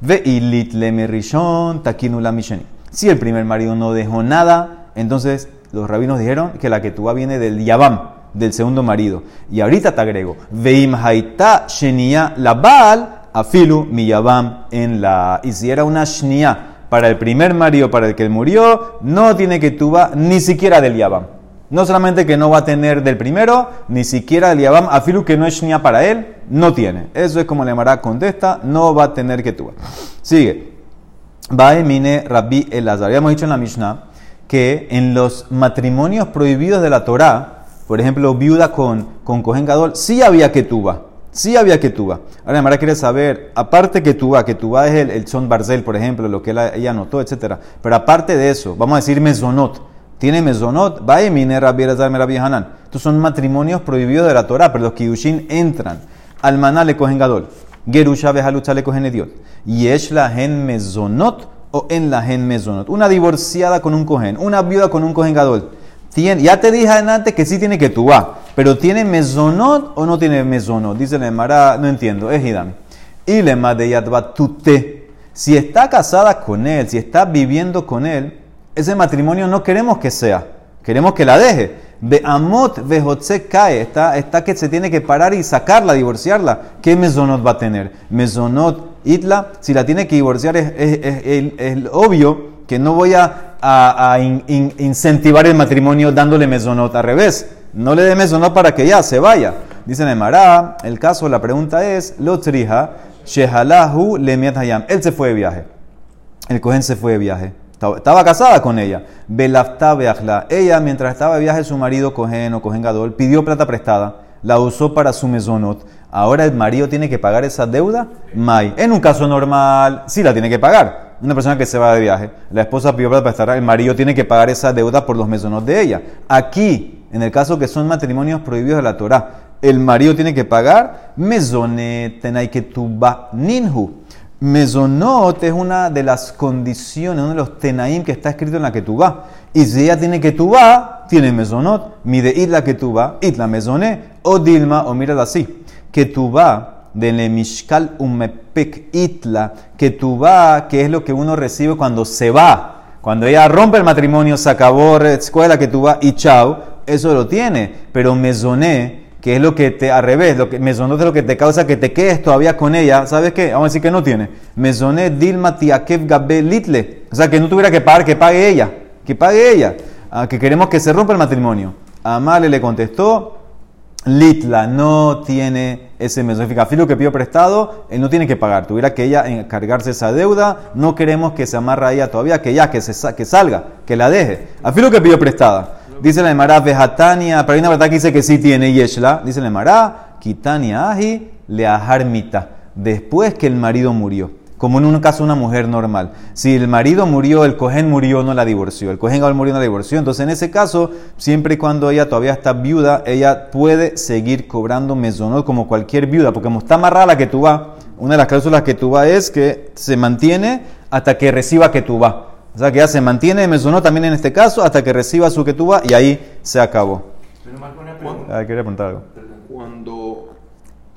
Veilit 0.00 0.72
lemerishon 0.72 1.82
takinula 1.82 2.32
misheni. 2.32 2.79
Si 2.90 3.08
el 3.08 3.18
primer 3.18 3.44
marido 3.44 3.76
no 3.76 3.92
dejó 3.92 4.22
nada, 4.22 4.86
entonces 4.94 5.48
los 5.72 5.88
rabinos 5.88 6.18
dijeron 6.18 6.52
que 6.60 6.68
la 6.68 6.82
tuva 6.82 7.12
viene 7.12 7.38
del 7.38 7.64
yabam, 7.64 8.00
del 8.34 8.52
segundo 8.52 8.82
marido. 8.82 9.22
Y 9.50 9.60
ahorita 9.60 9.94
te 9.94 10.00
agrego, 10.00 10.36
veim 10.50 10.94
haita 10.94 11.66
shenia 11.68 12.34
la 12.36 12.54
baal 12.54 13.22
afilu 13.32 13.84
mi 13.84 14.06
yabam 14.06 14.64
en 14.72 15.00
la. 15.00 15.40
Y 15.44 15.52
si 15.52 15.70
era 15.70 15.84
una 15.84 16.04
shenia 16.04 16.58
para 16.88 17.08
el 17.08 17.16
primer 17.18 17.54
marido, 17.54 17.90
para 17.90 18.08
el 18.08 18.16
que 18.16 18.28
murió, 18.28 18.98
no 19.02 19.36
tiene 19.36 19.60
que 19.60 19.70
tuba 19.70 20.10
ni 20.16 20.40
siquiera 20.40 20.80
del 20.80 20.96
yabam. 20.96 21.40
No 21.70 21.86
solamente 21.86 22.26
que 22.26 22.36
no 22.36 22.50
va 22.50 22.58
a 22.58 22.64
tener 22.64 23.04
del 23.04 23.16
primero, 23.16 23.70
ni 23.86 24.02
siquiera 24.02 24.50
el 24.50 24.58
Yabam, 24.58 24.88
afilu 24.90 25.24
que 25.24 25.36
no 25.36 25.46
es 25.46 25.54
Shnia 25.54 25.80
para 25.80 26.04
él, 26.04 26.34
no 26.50 26.74
tiene. 26.74 27.10
Eso 27.14 27.38
es 27.38 27.46
como 27.46 27.64
le 27.64 27.70
llamará 27.70 28.00
contesta, 28.00 28.58
no 28.64 28.92
va 28.92 29.04
a 29.04 29.14
tener 29.14 29.40
que 29.44 29.52
tuba. 29.52 29.70
Sigue. 30.20 30.79
Baemine 31.50 32.24
Rabbi 32.26 32.68
Elazar. 32.70 33.06
Habíamos 33.06 33.30
dicho 33.30 33.44
en 33.44 33.50
la 33.50 33.56
Mishnah 33.56 34.04
que 34.48 34.88
en 34.90 35.14
los 35.14 35.46
matrimonios 35.50 36.28
prohibidos 36.28 36.82
de 36.82 36.90
la 36.90 37.04
Torah, 37.04 37.66
por 37.86 38.00
ejemplo, 38.00 38.34
viuda 38.34 38.72
con, 38.72 39.06
con 39.24 39.42
Cohen 39.42 39.66
Gadol, 39.66 39.96
sí 39.96 40.22
había 40.22 40.52
que 40.52 40.62
tuba. 40.62 41.02
Sí 41.32 41.56
había 41.56 41.78
que 41.78 41.90
tuba. 41.90 42.20
Ahora, 42.44 42.62
Mara 42.62 42.78
quiere 42.78 42.96
saber, 42.96 43.52
aparte 43.54 44.02
que 44.02 44.14
tuba, 44.14 44.44
que 44.44 44.54
tuba 44.54 44.88
es 44.88 44.94
el, 44.94 45.10
el 45.10 45.28
son 45.28 45.48
Barzel, 45.48 45.84
por 45.84 45.94
ejemplo, 45.94 46.26
lo 46.28 46.42
que 46.42 46.50
ella 46.50 46.90
anotó, 46.90 47.20
etc. 47.20 47.54
Pero 47.80 47.94
aparte 47.94 48.36
de 48.36 48.50
eso, 48.50 48.74
vamos 48.76 48.94
a 48.94 48.96
decir 48.96 49.20
mezonot 49.20 49.90
tiene 50.20 50.42
mesonot, 50.42 51.08
va 51.08 51.22
emine 51.22 51.58
Rabbi 51.58 51.84
Elazar 51.84 52.12
Rabbi 52.12 52.36
Hanan. 52.36 52.74
Estos 52.84 53.00
son 53.00 53.18
matrimonios 53.18 53.80
prohibidos 53.80 54.28
de 54.28 54.34
la 54.34 54.46
Torah, 54.46 54.70
pero 54.70 54.84
los 54.84 54.92
kidushin 54.92 55.46
entran. 55.48 56.02
Almaná 56.42 56.84
le 56.84 56.94
cogen 56.94 57.16
gadol. 57.16 57.48
Gerusha 57.86 58.32
behalucha 58.32 58.74
le 58.74 58.82
cogen 58.82 59.06
ediot. 59.06 59.30
Yesh 59.64 60.10
la 60.10 60.30
gen 60.30 60.64
mesonot 60.66 61.48
o 61.70 61.86
en 61.88 62.10
la 62.10 62.22
gen 62.22 62.46
mesonot. 62.46 62.88
Una 62.88 63.08
divorciada 63.08 63.80
con 63.80 63.94
un 63.94 64.04
cogen, 64.04 64.36
una 64.38 64.62
viuda 64.62 64.88
con 64.88 65.04
un 65.04 65.14
cogen 65.14 65.34
gadol. 65.34 65.70
ya 66.14 66.60
te 66.60 66.70
dije 66.70 66.88
antes 66.88 67.34
que 67.34 67.46
sí 67.46 67.58
tiene 67.58 67.78
que 67.78 67.88
tuba, 67.88 68.38
pero 68.54 68.76
¿tiene 68.76 69.04
mesonot 69.04 69.92
o 69.94 70.06
no 70.06 70.18
tiene 70.18 70.44
mesonot? 70.44 70.96
Dice 70.96 71.18
la 71.18 71.28
Emara, 71.28 71.78
no 71.78 71.88
entiendo, 71.88 72.30
es 72.30 72.44
Hidam. 72.44 72.72
Y 73.26 73.42
le 73.42 73.54
de 73.54 74.22
tute. 74.34 75.10
Si 75.32 75.56
está 75.56 75.88
casada 75.88 76.40
con 76.40 76.66
él, 76.66 76.88
si 76.88 76.98
está 76.98 77.24
viviendo 77.24 77.86
con 77.86 78.04
él, 78.04 78.40
ese 78.74 78.94
matrimonio 78.94 79.46
no 79.46 79.62
queremos 79.62 79.98
que 79.98 80.10
sea, 80.10 80.46
queremos 80.82 81.14
que 81.14 81.24
la 81.24 81.38
deje. 81.38 81.89
Ve 82.02 82.22
amot 82.24 82.80
ve 82.86 83.02
cae, 83.48 83.82
está, 83.82 84.16
está 84.16 84.42
que 84.42 84.56
se 84.56 84.70
tiene 84.70 84.90
que 84.90 85.02
parar 85.02 85.34
y 85.34 85.42
sacarla, 85.42 85.92
divorciarla. 85.92 86.60
¿Qué 86.80 86.96
mesonot 86.96 87.46
va 87.46 87.52
a 87.52 87.58
tener? 87.58 87.92
Mesonot 88.08 89.00
itla, 89.04 89.48
si 89.60 89.74
la 89.74 89.84
tiene 89.84 90.06
que 90.06 90.16
divorciar 90.16 90.56
es, 90.56 90.72
es, 90.76 91.76
obvio 91.92 92.50
que 92.66 92.78
no 92.78 92.94
voy 92.94 93.12
a, 93.14 93.56
a, 93.60 94.18
incentivar 94.18 95.46
el 95.46 95.54
matrimonio 95.54 96.10
dándole 96.10 96.46
mesonot 96.46 96.94
al 96.94 97.02
revés. 97.02 97.50
No 97.74 97.94
le 97.94 98.02
dé 98.02 98.14
mesonot 98.16 98.54
para 98.54 98.74
que 98.74 98.86
ya 98.86 99.02
se 99.02 99.18
vaya. 99.18 99.54
Dice 99.84 100.04
Nemara, 100.04 100.78
el 100.84 100.98
caso, 100.98 101.28
la 101.28 101.40
pregunta 101.40 101.84
es, 101.84 102.14
lo 102.18 102.40
trija, 102.40 102.92
shehalahu 103.26 104.16
le 104.16 104.34
hayam. 104.56 104.84
Él 104.88 105.02
se 105.02 105.12
fue 105.12 105.28
de 105.28 105.34
viaje. 105.34 105.64
El 106.48 106.60
cohen 106.60 106.82
se 106.82 106.96
fue 106.96 107.12
de 107.12 107.18
viaje. 107.18 107.59
Estaba 107.80 108.22
casada 108.22 108.60
con 108.60 108.78
ella. 108.78 109.04
Ella, 110.50 110.80
mientras 110.80 111.12
estaba 111.14 111.36
de 111.36 111.40
viaje, 111.40 111.64
su 111.64 111.78
marido, 111.78 112.12
Cohen 112.12 112.52
o 112.52 112.60
Cohen 112.60 112.82
Gadol, 112.82 113.14
pidió 113.14 113.42
plata 113.42 113.66
prestada, 113.66 114.16
la 114.42 114.58
usó 114.58 114.92
para 114.92 115.14
su 115.14 115.26
mesonot. 115.26 115.86
Ahora 116.10 116.44
el 116.44 116.52
marido 116.52 116.90
tiene 116.90 117.08
que 117.08 117.18
pagar 117.18 117.42
esa 117.44 117.66
deuda. 117.66 118.08
May. 118.34 118.74
En 118.76 118.92
un 118.92 119.00
caso 119.00 119.26
normal, 119.26 120.02
sí 120.08 120.22
la 120.22 120.34
tiene 120.34 120.50
que 120.50 120.58
pagar. 120.58 121.16
Una 121.22 121.34
persona 121.34 121.56
que 121.56 121.64
se 121.64 121.78
va 121.78 121.94
de 121.94 122.00
viaje, 122.00 122.30
la 122.50 122.62
esposa 122.62 122.94
pidió 122.94 123.08
plata 123.08 123.24
prestada, 123.24 123.56
el 123.56 123.62
marido 123.62 123.94
tiene 123.94 124.14
que 124.14 124.26
pagar 124.26 124.50
esa 124.50 124.74
deuda 124.74 125.06
por 125.06 125.16
los 125.16 125.26
mesonot 125.26 125.64
de 125.64 125.80
ella. 125.80 126.02
Aquí, 126.28 127.06
en 127.12 127.22
el 127.22 127.30
caso 127.30 127.58
que 127.58 127.66
son 127.66 127.88
matrimonios 127.88 128.42
prohibidos 128.42 128.76
de 128.76 128.82
la 128.82 128.96
Torah, 128.98 129.30
el 129.62 129.78
marido 129.78 130.14
tiene 130.14 130.34
que 130.34 130.44
pagar, 130.44 131.12
mezonet 131.16 132.20
tenay 132.20 132.48
ketubah 132.48 133.30
ninhu. 133.32 133.99
Mezonot 134.40 135.42
es 135.44 135.52
una 135.52 135.90
de 135.90 136.02
las 136.02 136.32
condiciones, 136.32 137.22
uno 137.22 137.28
de 137.30 137.34
los 137.34 137.58
tenaim 137.58 138.02
que 138.02 138.12
está 138.12 138.30
escrito 138.30 138.56
en 138.56 138.62
la 138.62 138.72
ketubah. 138.72 139.26
Y 139.52 139.66
si 139.66 139.82
ella 139.82 139.98
tiene 139.98 140.18
ketubah, 140.18 141.06
tiene 141.10 141.30
mezonot. 141.30 141.98
Mide 142.04 142.30
it 142.30 142.48
la 142.48 142.64
ketubah, 142.64 143.18
it 143.20 143.36
la 143.36 143.46
mezoné, 143.46 144.00
o 144.22 144.38
dilma, 144.38 144.84
o 144.84 144.94
mírala 144.94 145.24
así. 145.24 145.46
Ketubah 145.92 146.88
de 146.94 147.28
Mishkal 147.28 147.96
umepek 147.98 148.88
itla, 148.92 149.52
ketubah, 149.76 150.68
que 150.68 150.84
es 150.84 150.90
lo 150.90 151.04
que 151.04 151.12
uno 151.12 151.36
recibe 151.36 151.76
cuando 151.76 152.06
se 152.06 152.30
va. 152.30 152.96
Cuando 153.02 153.26
ella 153.26 153.46
rompe 153.46 153.76
el 153.76 153.84
matrimonio, 153.84 154.38
se 154.38 154.48
acabó 154.48 154.96
escuela, 155.02 155.58
ketubah 155.58 155.98
y 156.00 156.12
chao, 156.12 156.80
eso 156.86 157.12
lo 157.12 157.26
tiene. 157.26 157.74
Pero 157.92 158.14
mezoné, 158.14 158.99
que 159.20 159.36
es 159.36 159.42
lo 159.42 159.54
que 159.54 159.70
te, 159.70 159.90
al 159.90 160.02
revés, 160.02 160.36
lo 160.36 160.48
que 160.48 160.58
mesonet 160.58 160.98
es 160.98 161.04
lo 161.04 161.12
que 161.12 161.22
te 161.22 161.36
causa 161.36 161.66
que 161.66 161.76
te 161.76 161.92
quedes 161.92 162.22
todavía 162.22 162.56
con 162.56 162.74
ella, 162.74 163.06
¿sabes 163.06 163.32
qué? 163.32 163.52
Vamos 163.52 163.66
a 163.66 163.68
decir 163.68 163.82
que 163.82 163.90
no 163.90 164.02
tiene. 164.02 164.30
Mesonet 164.56 165.18
dilma 165.18 165.58
tiakev 165.58 166.06
gabe 166.06 166.42
litle. 166.42 167.02
O 167.12 167.14
sea, 167.14 167.28
que 167.28 167.38
no 167.38 167.48
tuviera 167.48 167.70
que 167.70 167.80
pagar, 167.80 168.04
que 168.04 168.16
pague 168.16 168.48
ella. 168.48 168.70
Que 169.04 169.14
pague 169.14 169.52
ella. 169.52 169.76
Ah, 170.10 170.26
que 170.26 170.38
queremos 170.38 170.68
que 170.68 170.80
se 170.80 170.92
rompa 170.92 171.12
el 171.12 171.18
matrimonio. 171.18 171.74
Amale 172.02 172.48
le 172.48 172.62
contestó, 172.62 173.38
litla 174.06 174.66
no 174.66 175.22
tiene 175.26 175.90
ese 175.98 176.22
mesonet. 176.22 176.66
Filo 176.68 176.86
que 176.86 176.96
pidió 176.96 177.12
prestado, 177.12 177.84
él 177.90 178.00
no 178.00 178.08
tiene 178.08 178.26
que 178.26 178.36
pagar. 178.36 178.66
Tuviera 178.66 178.94
que 178.94 179.04
ella 179.04 179.28
encargarse 179.28 179.90
esa 179.90 180.12
deuda. 180.14 180.70
No 180.74 180.94
queremos 180.94 181.34
que 181.34 181.46
se 181.46 181.58
amarra 181.58 181.92
ella 181.92 182.10
todavía, 182.10 182.40
que 182.40 182.54
ya, 182.54 182.70
que, 182.70 182.80
se, 182.80 183.14
que 183.14 183.26
salga, 183.26 183.64
que 183.84 183.96
la 183.96 184.08
deje. 184.08 184.48
Afilo 184.62 184.90
que 184.90 185.02
pidió 185.02 185.18
prestada. 185.18 185.80
Dice 186.02 186.22
la 186.22 186.30
Emara, 186.30 186.60
Vejatania, 186.60 187.44
pero 187.44 187.54
hay 187.54 187.60
una 187.60 187.68
verdad 187.68 187.86
que 187.86 187.96
dice 187.96 188.12
que 188.12 188.22
sí 188.22 188.38
tiene 188.38 188.72
Yeshla. 188.72 189.20
Dice 189.22 189.40
la 189.42 189.48
Emara, 189.48 190.16
Kitania 190.18 190.90
Aji, 190.90 191.30
le 191.48 191.66
ajarmita. 191.66 192.48
Después 192.74 193.34
que 193.34 193.46
el 193.46 193.56
marido 193.56 193.92
murió. 193.92 194.30
Como 194.56 194.78
en 194.78 194.86
un 194.86 194.98
caso 195.00 195.22
una 195.22 195.34
mujer 195.34 195.68
normal. 195.68 196.12
Si 196.32 196.54
el 196.54 196.68
marido 196.68 197.04
murió, 197.04 197.44
el 197.44 197.56
cohen 197.56 197.90
murió, 197.90 198.22
no 198.22 198.32
la 198.32 198.46
divorció. 198.46 198.90
El 198.90 198.98
cohen 198.98 199.20
murió, 199.36 199.52
no 199.52 199.58
la 199.58 199.62
divorció. 199.62 199.98
Entonces, 199.98 200.22
en 200.22 200.30
ese 200.30 200.50
caso, 200.50 200.90
siempre 201.18 201.54
y 201.54 201.56
cuando 201.58 201.90
ella 201.90 202.08
todavía 202.08 202.32
está 202.32 202.54
viuda, 202.54 203.02
ella 203.04 203.50
puede 203.50 203.98
seguir 203.98 204.48
cobrando 204.48 204.96
mesonot 204.96 205.44
como 205.44 205.68
cualquier 205.68 206.06
viuda. 206.06 206.32
Porque 206.32 206.46
como 206.46 206.60
está 206.60 206.76
amarrada 206.76 207.06
la 207.06 207.18
que 207.18 207.26
tú 207.26 207.42
vas, 207.42 207.60
una 207.98 208.14
de 208.14 208.18
las 208.18 208.26
cláusulas 208.26 208.62
que 208.62 208.72
tú 208.72 208.90
vas 208.90 209.06
es 209.06 209.30
que 209.30 209.70
se 209.74 209.98
mantiene 209.98 210.62
hasta 210.90 211.18
que 211.18 211.30
reciba 211.30 211.70
que 211.70 211.82
tú 211.82 211.98
vas. 211.98 212.29
O 212.54 212.58
sea 212.58 212.72
que 212.72 212.78
ya 212.78 212.88
se 212.88 213.00
mantiene 213.00 213.46
mesonó 213.46 213.80
también 213.80 214.06
en 214.06 214.12
este 214.12 214.32
caso 214.32 214.62
hasta 214.62 214.82
que 214.82 214.92
reciba 214.92 215.30
su 215.30 215.44
ketuba 215.44 215.82
y 215.84 215.94
ahí 215.94 216.38
se 216.42 216.60
acabó. 216.60 217.04
Pero 217.44 217.58
Marco, 217.58 217.80
una 217.80 217.96
pregunta. 217.96 218.38
Ah, 218.38 218.40
quería 218.46 218.62
preguntar 218.62 218.86
algo. 218.88 219.02
Cuando 219.48 220.36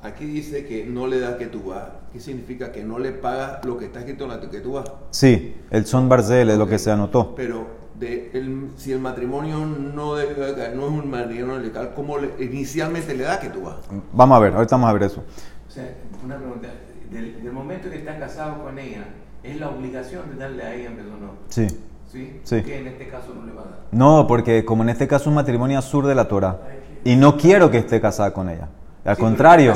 aquí 0.01 0.25
dice 0.25 0.65
que 0.65 0.85
no 0.85 1.07
le 1.07 1.19
da 1.19 1.37
ketuba, 1.37 1.99
¿qué 2.11 2.19
significa? 2.19 2.71
Que 2.71 2.83
no 2.83 2.99
le 2.99 3.11
paga 3.11 3.61
lo 3.63 3.77
que 3.77 3.85
está 3.85 3.99
escrito 3.99 4.25
en 4.25 4.29
la 4.31 4.39
ketuba. 4.39 4.83
Sí, 5.11 5.55
el 5.69 5.85
son 5.85 6.09
barzel 6.09 6.49
es 6.49 6.57
lo 6.57 6.67
que 6.67 6.79
se 6.79 6.91
anotó. 6.91 7.35
Pero 7.35 7.83
de 7.99 8.31
el, 8.33 8.71
si 8.75 8.91
el 8.91 8.99
matrimonio 8.99 9.65
no, 9.65 10.15
debe, 10.15 10.35
no 10.75 10.85
es 10.85 10.91
un 10.91 11.09
matrimonio 11.09 11.59
legal, 11.59 11.93
¿cómo 11.95 12.17
le, 12.17 12.31
inicialmente 12.43 13.13
le 13.15 13.23
da 13.23 13.39
ketuba? 13.39 13.77
Vamos 14.11 14.37
a 14.37 14.39
ver, 14.39 14.53
ahorita 14.53 14.75
vamos 14.75 14.89
a 14.89 14.93
ver 14.93 15.03
eso. 15.03 15.23
O 15.67 15.71
sea, 15.71 15.95
una 16.23 16.37
pregunta. 16.37 16.69
Del, 17.11 17.43
del 17.43 17.53
momento 17.53 17.91
que 17.91 17.97
está 17.97 18.17
casado 18.17 18.63
con 18.63 18.79
ella, 18.79 19.05
es 19.43 19.59
la 19.59 19.69
obligación 19.69 20.21
de 20.31 20.35
darle 20.37 20.63
a 20.63 20.73
ella 20.73 20.87
en 20.89 20.95
vez 20.97 21.05
de 21.05 21.11
no. 21.11 21.31
Sí. 21.49 21.67
¿Sí? 22.11 22.39
Sí. 22.43 22.61
Que 22.61 22.79
en 22.79 22.87
este 22.87 23.07
caso 23.07 23.33
no 23.35 23.45
le 23.45 23.53
va 23.53 23.61
a 23.61 23.65
dar. 23.65 23.73
No, 23.91 24.27
porque 24.27 24.63
como 24.65 24.83
en 24.83 24.89
este 24.89 25.07
caso 25.07 25.23
es 25.23 25.27
un 25.27 25.33
matrimonio 25.35 25.81
sur 25.81 26.05
de 26.05 26.15
la 26.15 26.27
Torah 26.27 26.59
y 27.03 27.15
no 27.15 27.37
quiero 27.37 27.69
que 27.71 27.79
esté 27.79 27.99
casada 27.99 28.31
con 28.33 28.49
ella. 28.49 28.67
Al 29.05 29.15
Sí, 29.15 29.21
contrario. 29.21 29.75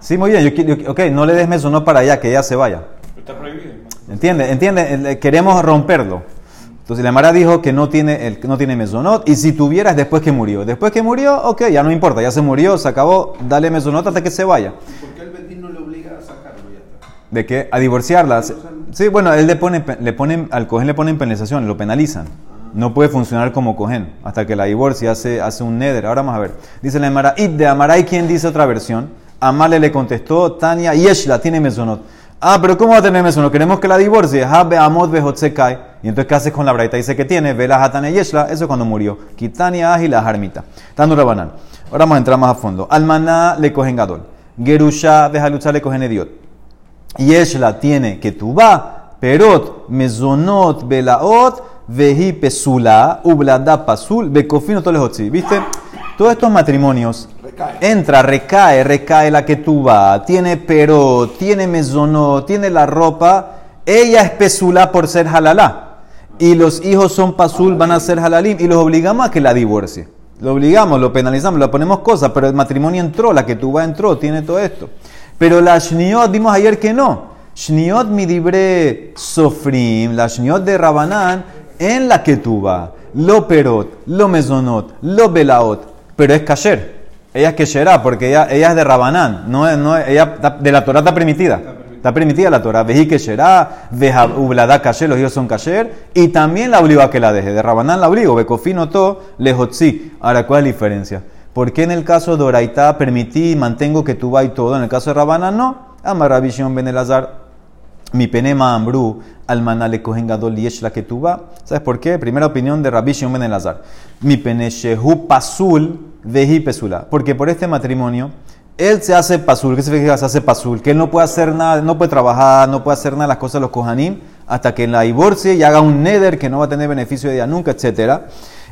Sí, 0.00 0.16
muy 0.18 0.30
bien. 0.30 0.44
Yo, 0.44 0.50
yo- 0.62 0.90
ok, 0.92 1.00
no 1.10 1.26
le 1.26 1.34
des 1.34 1.48
mesonot 1.48 1.84
para 1.84 2.00
allá, 2.00 2.20
que 2.20 2.28
ella 2.28 2.42
se 2.42 2.54
vaya. 2.56 2.84
Está 3.16 3.36
prohibido. 3.38 3.72
¿Entiende? 4.08 4.50
¿Entiende? 4.50 5.10
Eh, 5.12 5.18
Queremos 5.18 5.62
romperlo. 5.64 6.22
Entonces 6.80 7.04
la 7.04 7.12
Mara 7.12 7.32
dijo 7.32 7.60
que 7.60 7.72
no 7.72 7.88
tiene, 7.90 8.26
el, 8.26 8.38
no 8.48 8.56
tiene 8.56 8.74
mesonot 8.76 9.28
y 9.28 9.36
si 9.36 9.52
tuviera 9.52 9.90
es 9.90 9.96
después 9.96 10.22
que 10.22 10.32
murió. 10.32 10.64
Después 10.64 10.90
que 10.92 11.02
murió, 11.02 11.36
ok, 11.42 11.68
ya 11.70 11.82
no 11.82 11.90
importa, 11.92 12.22
ya 12.22 12.30
se 12.30 12.40
murió, 12.40 12.78
se 12.78 12.88
acabó, 12.88 13.34
dale 13.46 13.70
mesonot 13.70 14.06
hasta 14.06 14.22
que 14.22 14.30
se 14.30 14.42
vaya. 14.44 14.72
¿Y 14.88 15.00
por 15.04 15.10
qué 15.14 15.22
el 15.22 15.30
Betín 15.30 15.60
no 15.60 15.68
le 15.68 15.78
obliga 15.80 16.16
a 16.16 16.20
sacarlo? 16.22 16.62
Ya 16.72 16.78
está. 16.78 17.14
¿De 17.30 17.44
qué? 17.44 17.68
A 17.70 17.78
divorciarlas. 17.78 18.54
Sí, 18.92 19.08
bueno, 19.08 19.34
él 19.34 19.46
le 19.46 19.56
pone, 19.56 19.84
le 20.00 20.12
ponen, 20.12 20.48
al 20.50 20.66
cogen 20.66 20.86
le 20.86 20.94
ponen 20.94 21.18
penalización, 21.18 21.66
lo 21.66 21.76
penalizan. 21.76 22.26
No 22.74 22.94
puede 22.94 23.08
funcionar 23.08 23.52
como 23.52 23.76
cogen 23.76 24.14
hasta 24.24 24.46
que 24.46 24.56
la 24.56 24.64
divorcie, 24.64 25.08
hace, 25.08 25.40
hace 25.40 25.62
un 25.62 25.78
neder. 25.78 26.06
Ahora 26.06 26.22
vamos 26.22 26.36
a 26.36 26.40
ver. 26.40 26.54
Dice 26.80 26.98
la 26.98 27.06
Emara, 27.06 27.34
de 27.36 27.66
Amaray, 27.66 28.04
¿quién 28.04 28.28
dice 28.28 28.46
otra 28.46 28.66
versión? 28.66 29.10
Amale 29.40 29.78
le 29.78 29.92
contestó, 29.92 30.52
Tania, 30.52 30.94
Yeshla, 30.94 31.38
tiene 31.40 31.60
mesonot. 31.60 32.02
Ah, 32.40 32.58
pero 32.60 32.76
¿cómo 32.78 32.92
va 32.92 32.98
a 32.98 33.02
tener 33.02 33.22
mesonot? 33.22 33.52
Queremos 33.52 33.78
que 33.78 33.88
la 33.88 33.96
divorcie. 33.96 34.44
Habe 34.44 34.76
amot 34.76 35.10
behotzekai. 35.10 35.78
Y 36.02 36.08
entonces, 36.08 36.28
¿qué 36.28 36.34
haces 36.34 36.52
con 36.52 36.64
la 36.64 36.72
braita? 36.72 36.96
Dice 36.96 37.14
que 37.14 37.24
tiene, 37.24 37.52
vela 37.52 37.82
hatane 37.82 38.12
Yeshla, 38.12 38.44
eso 38.50 38.64
es 38.64 38.66
cuando 38.66 38.84
murió. 38.84 39.18
Kitania 39.36 39.94
aji 39.94 40.08
la 40.08 40.20
harmita. 40.20 40.64
Tando 40.94 41.14
rabanán. 41.14 41.52
Ahora 41.90 42.04
vamos 42.04 42.16
a 42.16 42.18
entrar 42.18 42.38
más 42.38 42.52
a 42.52 42.54
fondo. 42.54 42.86
Almaná 42.90 43.56
le 43.58 43.72
cogen 43.72 43.96
gadol. 43.96 44.22
Gerusha 44.62 45.28
behalucha 45.28 45.72
le 45.72 45.80
cogen 45.80 46.02
ediot. 47.16 47.30
Yeshla 47.30 47.80
tiene 47.80 48.18
que 48.20 48.32
tuba, 48.32 49.12
perot, 49.20 49.88
mezonot, 49.88 50.86
belaot, 50.86 51.62
vehi 51.88 52.32
pesula, 52.32 53.20
ublada 53.24 53.84
pasul, 53.84 54.30
bekofino 54.30 54.82
tolehotzi. 54.82 55.30
¿Viste? 55.30 55.60
Todos 56.16 56.32
estos 56.32 56.50
matrimonios 56.50 57.28
Recae. 57.42 57.76
entra, 57.80 58.22
recae, 58.22 58.82
recae 58.82 59.30
la 59.30 59.44
que 59.44 59.56
tuba, 59.56 60.24
tiene 60.24 60.56
perot, 60.56 61.38
tiene 61.38 61.66
mezonot, 61.66 62.46
tiene 62.46 62.70
la 62.70 62.86
ropa. 62.86 63.54
Ella 63.86 64.22
es 64.22 64.30
pesula 64.30 64.92
por 64.92 65.08
ser 65.08 65.28
halalá. 65.28 65.84
Y 66.38 66.54
los 66.54 66.84
hijos 66.84 67.12
son 67.12 67.34
pasul, 67.34 67.74
van 67.76 67.90
a 67.90 68.00
ser 68.00 68.20
halalim. 68.20 68.58
Y 68.60 68.68
los 68.68 68.78
obligamos 68.78 69.26
a 69.26 69.30
que 69.30 69.40
la 69.40 69.54
divorcie. 69.54 70.08
Lo 70.40 70.52
obligamos, 70.52 71.00
lo 71.00 71.12
penalizamos, 71.12 71.58
le 71.58 71.66
ponemos 71.68 72.00
cosas, 72.00 72.30
pero 72.32 72.46
el 72.46 72.54
matrimonio 72.54 73.02
entró, 73.02 73.32
la 73.32 73.44
que 73.44 73.56
tuba 73.56 73.82
entró, 73.82 74.18
tiene 74.18 74.42
todo 74.42 74.60
esto. 74.60 74.88
Pero 75.38 75.60
la 75.60 75.78
shniot, 75.78 76.30
vimos 76.30 76.52
ayer 76.52 76.78
que 76.78 76.92
no. 76.92 77.28
Shniot 77.54 78.08
mi 78.08 78.26
libre 78.26 79.12
sofrim, 79.16 80.14
la 80.14 80.28
shniot 80.28 80.64
de 80.64 80.76
Rabanán, 80.76 81.44
en 81.78 82.08
la 82.08 82.22
que 82.22 82.36
tuba, 82.36 82.92
lo 83.14 83.46
perot, 83.46 84.00
lo 84.06 84.28
mezonot, 84.28 84.94
lo 85.02 85.30
belaot, 85.30 85.82
pero 86.16 86.34
es 86.34 86.42
kasher. 86.42 86.98
Ella 87.32 87.50
es 87.50 87.54
kesherá, 87.54 88.02
porque 88.02 88.28
ella, 88.28 88.44
es 88.44 88.74
de 88.74 88.84
Rabanán, 88.84 89.44
no, 89.48 89.76
no, 89.76 89.96
ella 89.96 90.34
de 90.60 90.72
la 90.72 90.84
Torah 90.84 91.00
está 91.00 91.14
permitida. 91.14 91.60
Está 91.94 92.14
permitida 92.14 92.48
la 92.48 92.62
Torah. 92.62 92.84
Vejí 92.84 93.08
kesherá, 93.08 93.88
ublada 94.36 94.80
kasher, 94.80 95.08
los 95.08 95.18
hijos 95.18 95.32
son 95.32 95.48
kasher, 95.48 95.92
y 96.14 96.28
también 96.28 96.70
la 96.70 96.78
obligó 96.78 97.02
a 97.02 97.10
que 97.10 97.18
la 97.18 97.32
deje. 97.32 97.52
De 97.52 97.60
Rabanán 97.60 98.00
la 98.00 98.08
obligó, 98.08 98.36
bekofino 98.36 98.88
to, 98.88 99.22
lejotzi. 99.38 100.12
Ahora, 100.20 100.46
¿cuál 100.46 100.60
es 100.60 100.64
la 100.64 100.72
diferencia? 100.72 101.22
¿Por 101.58 101.72
qué 101.72 101.82
en 101.82 101.90
el 101.90 102.04
caso 102.04 102.36
de 102.36 102.44
Oraitá 102.44 102.96
permití 102.96 103.50
y 103.50 103.56
mantengo 103.56 104.04
que 104.04 104.14
tú 104.14 104.38
y 104.38 104.50
todo? 104.50 104.76
En 104.76 104.84
el 104.84 104.88
caso 104.88 105.10
de 105.10 105.14
Rabanán 105.14 105.56
no. 105.56 105.96
Amarabishon 106.04 106.72
ben 106.72 106.86
Elazar, 106.86 107.34
mi 108.12 108.28
penema 108.28 108.76
ambru, 108.76 109.18
almaná 109.44 109.88
le 109.88 110.00
cogen 110.00 110.28
gadol 110.28 110.54
yesh 110.54 110.82
la 110.82 110.92
que 110.92 111.02
tú 111.02 111.20
¿Sabes 111.64 111.80
por 111.82 111.98
qué? 111.98 112.16
Primera 112.16 112.46
opinión 112.46 112.80
de 112.80 112.90
Rabbi 112.90 113.12
Shimon 113.12 113.32
ben 113.32 113.42
Elazar. 113.42 113.82
Mi 114.20 114.36
pene 114.36 114.70
pasul 115.26 115.98
vehi 116.22 116.60
pesula. 116.60 117.08
Porque 117.10 117.34
por 117.34 117.48
este 117.48 117.66
matrimonio, 117.66 118.30
él 118.76 119.02
se 119.02 119.16
hace 119.16 119.40
pasul. 119.40 119.74
¿Qué 119.74 119.82
significa 119.82 120.16
se 120.16 120.26
hace 120.26 120.40
pasul? 120.40 120.80
Que 120.80 120.92
él 120.92 120.96
no 120.96 121.10
puede 121.10 121.24
hacer 121.24 121.52
nada, 121.52 121.82
no 121.82 121.98
puede 121.98 122.08
trabajar, 122.08 122.68
no 122.68 122.84
puede 122.84 122.94
hacer 122.94 123.14
nada 123.14 123.26
las 123.26 123.38
cosas 123.38 123.54
de 123.54 123.60
los 123.62 123.70
kohanim 123.70 124.20
hasta 124.46 124.76
que 124.76 124.86
la 124.86 125.00
divorcie 125.00 125.54
y 125.56 125.64
haga 125.64 125.80
un 125.80 126.04
neder 126.04 126.38
que 126.38 126.48
no 126.48 126.60
va 126.60 126.66
a 126.66 126.68
tener 126.68 126.88
beneficio 126.88 127.28
de 127.28 127.34
ella 127.34 127.48
nunca, 127.48 127.72
etcétera. 127.72 128.28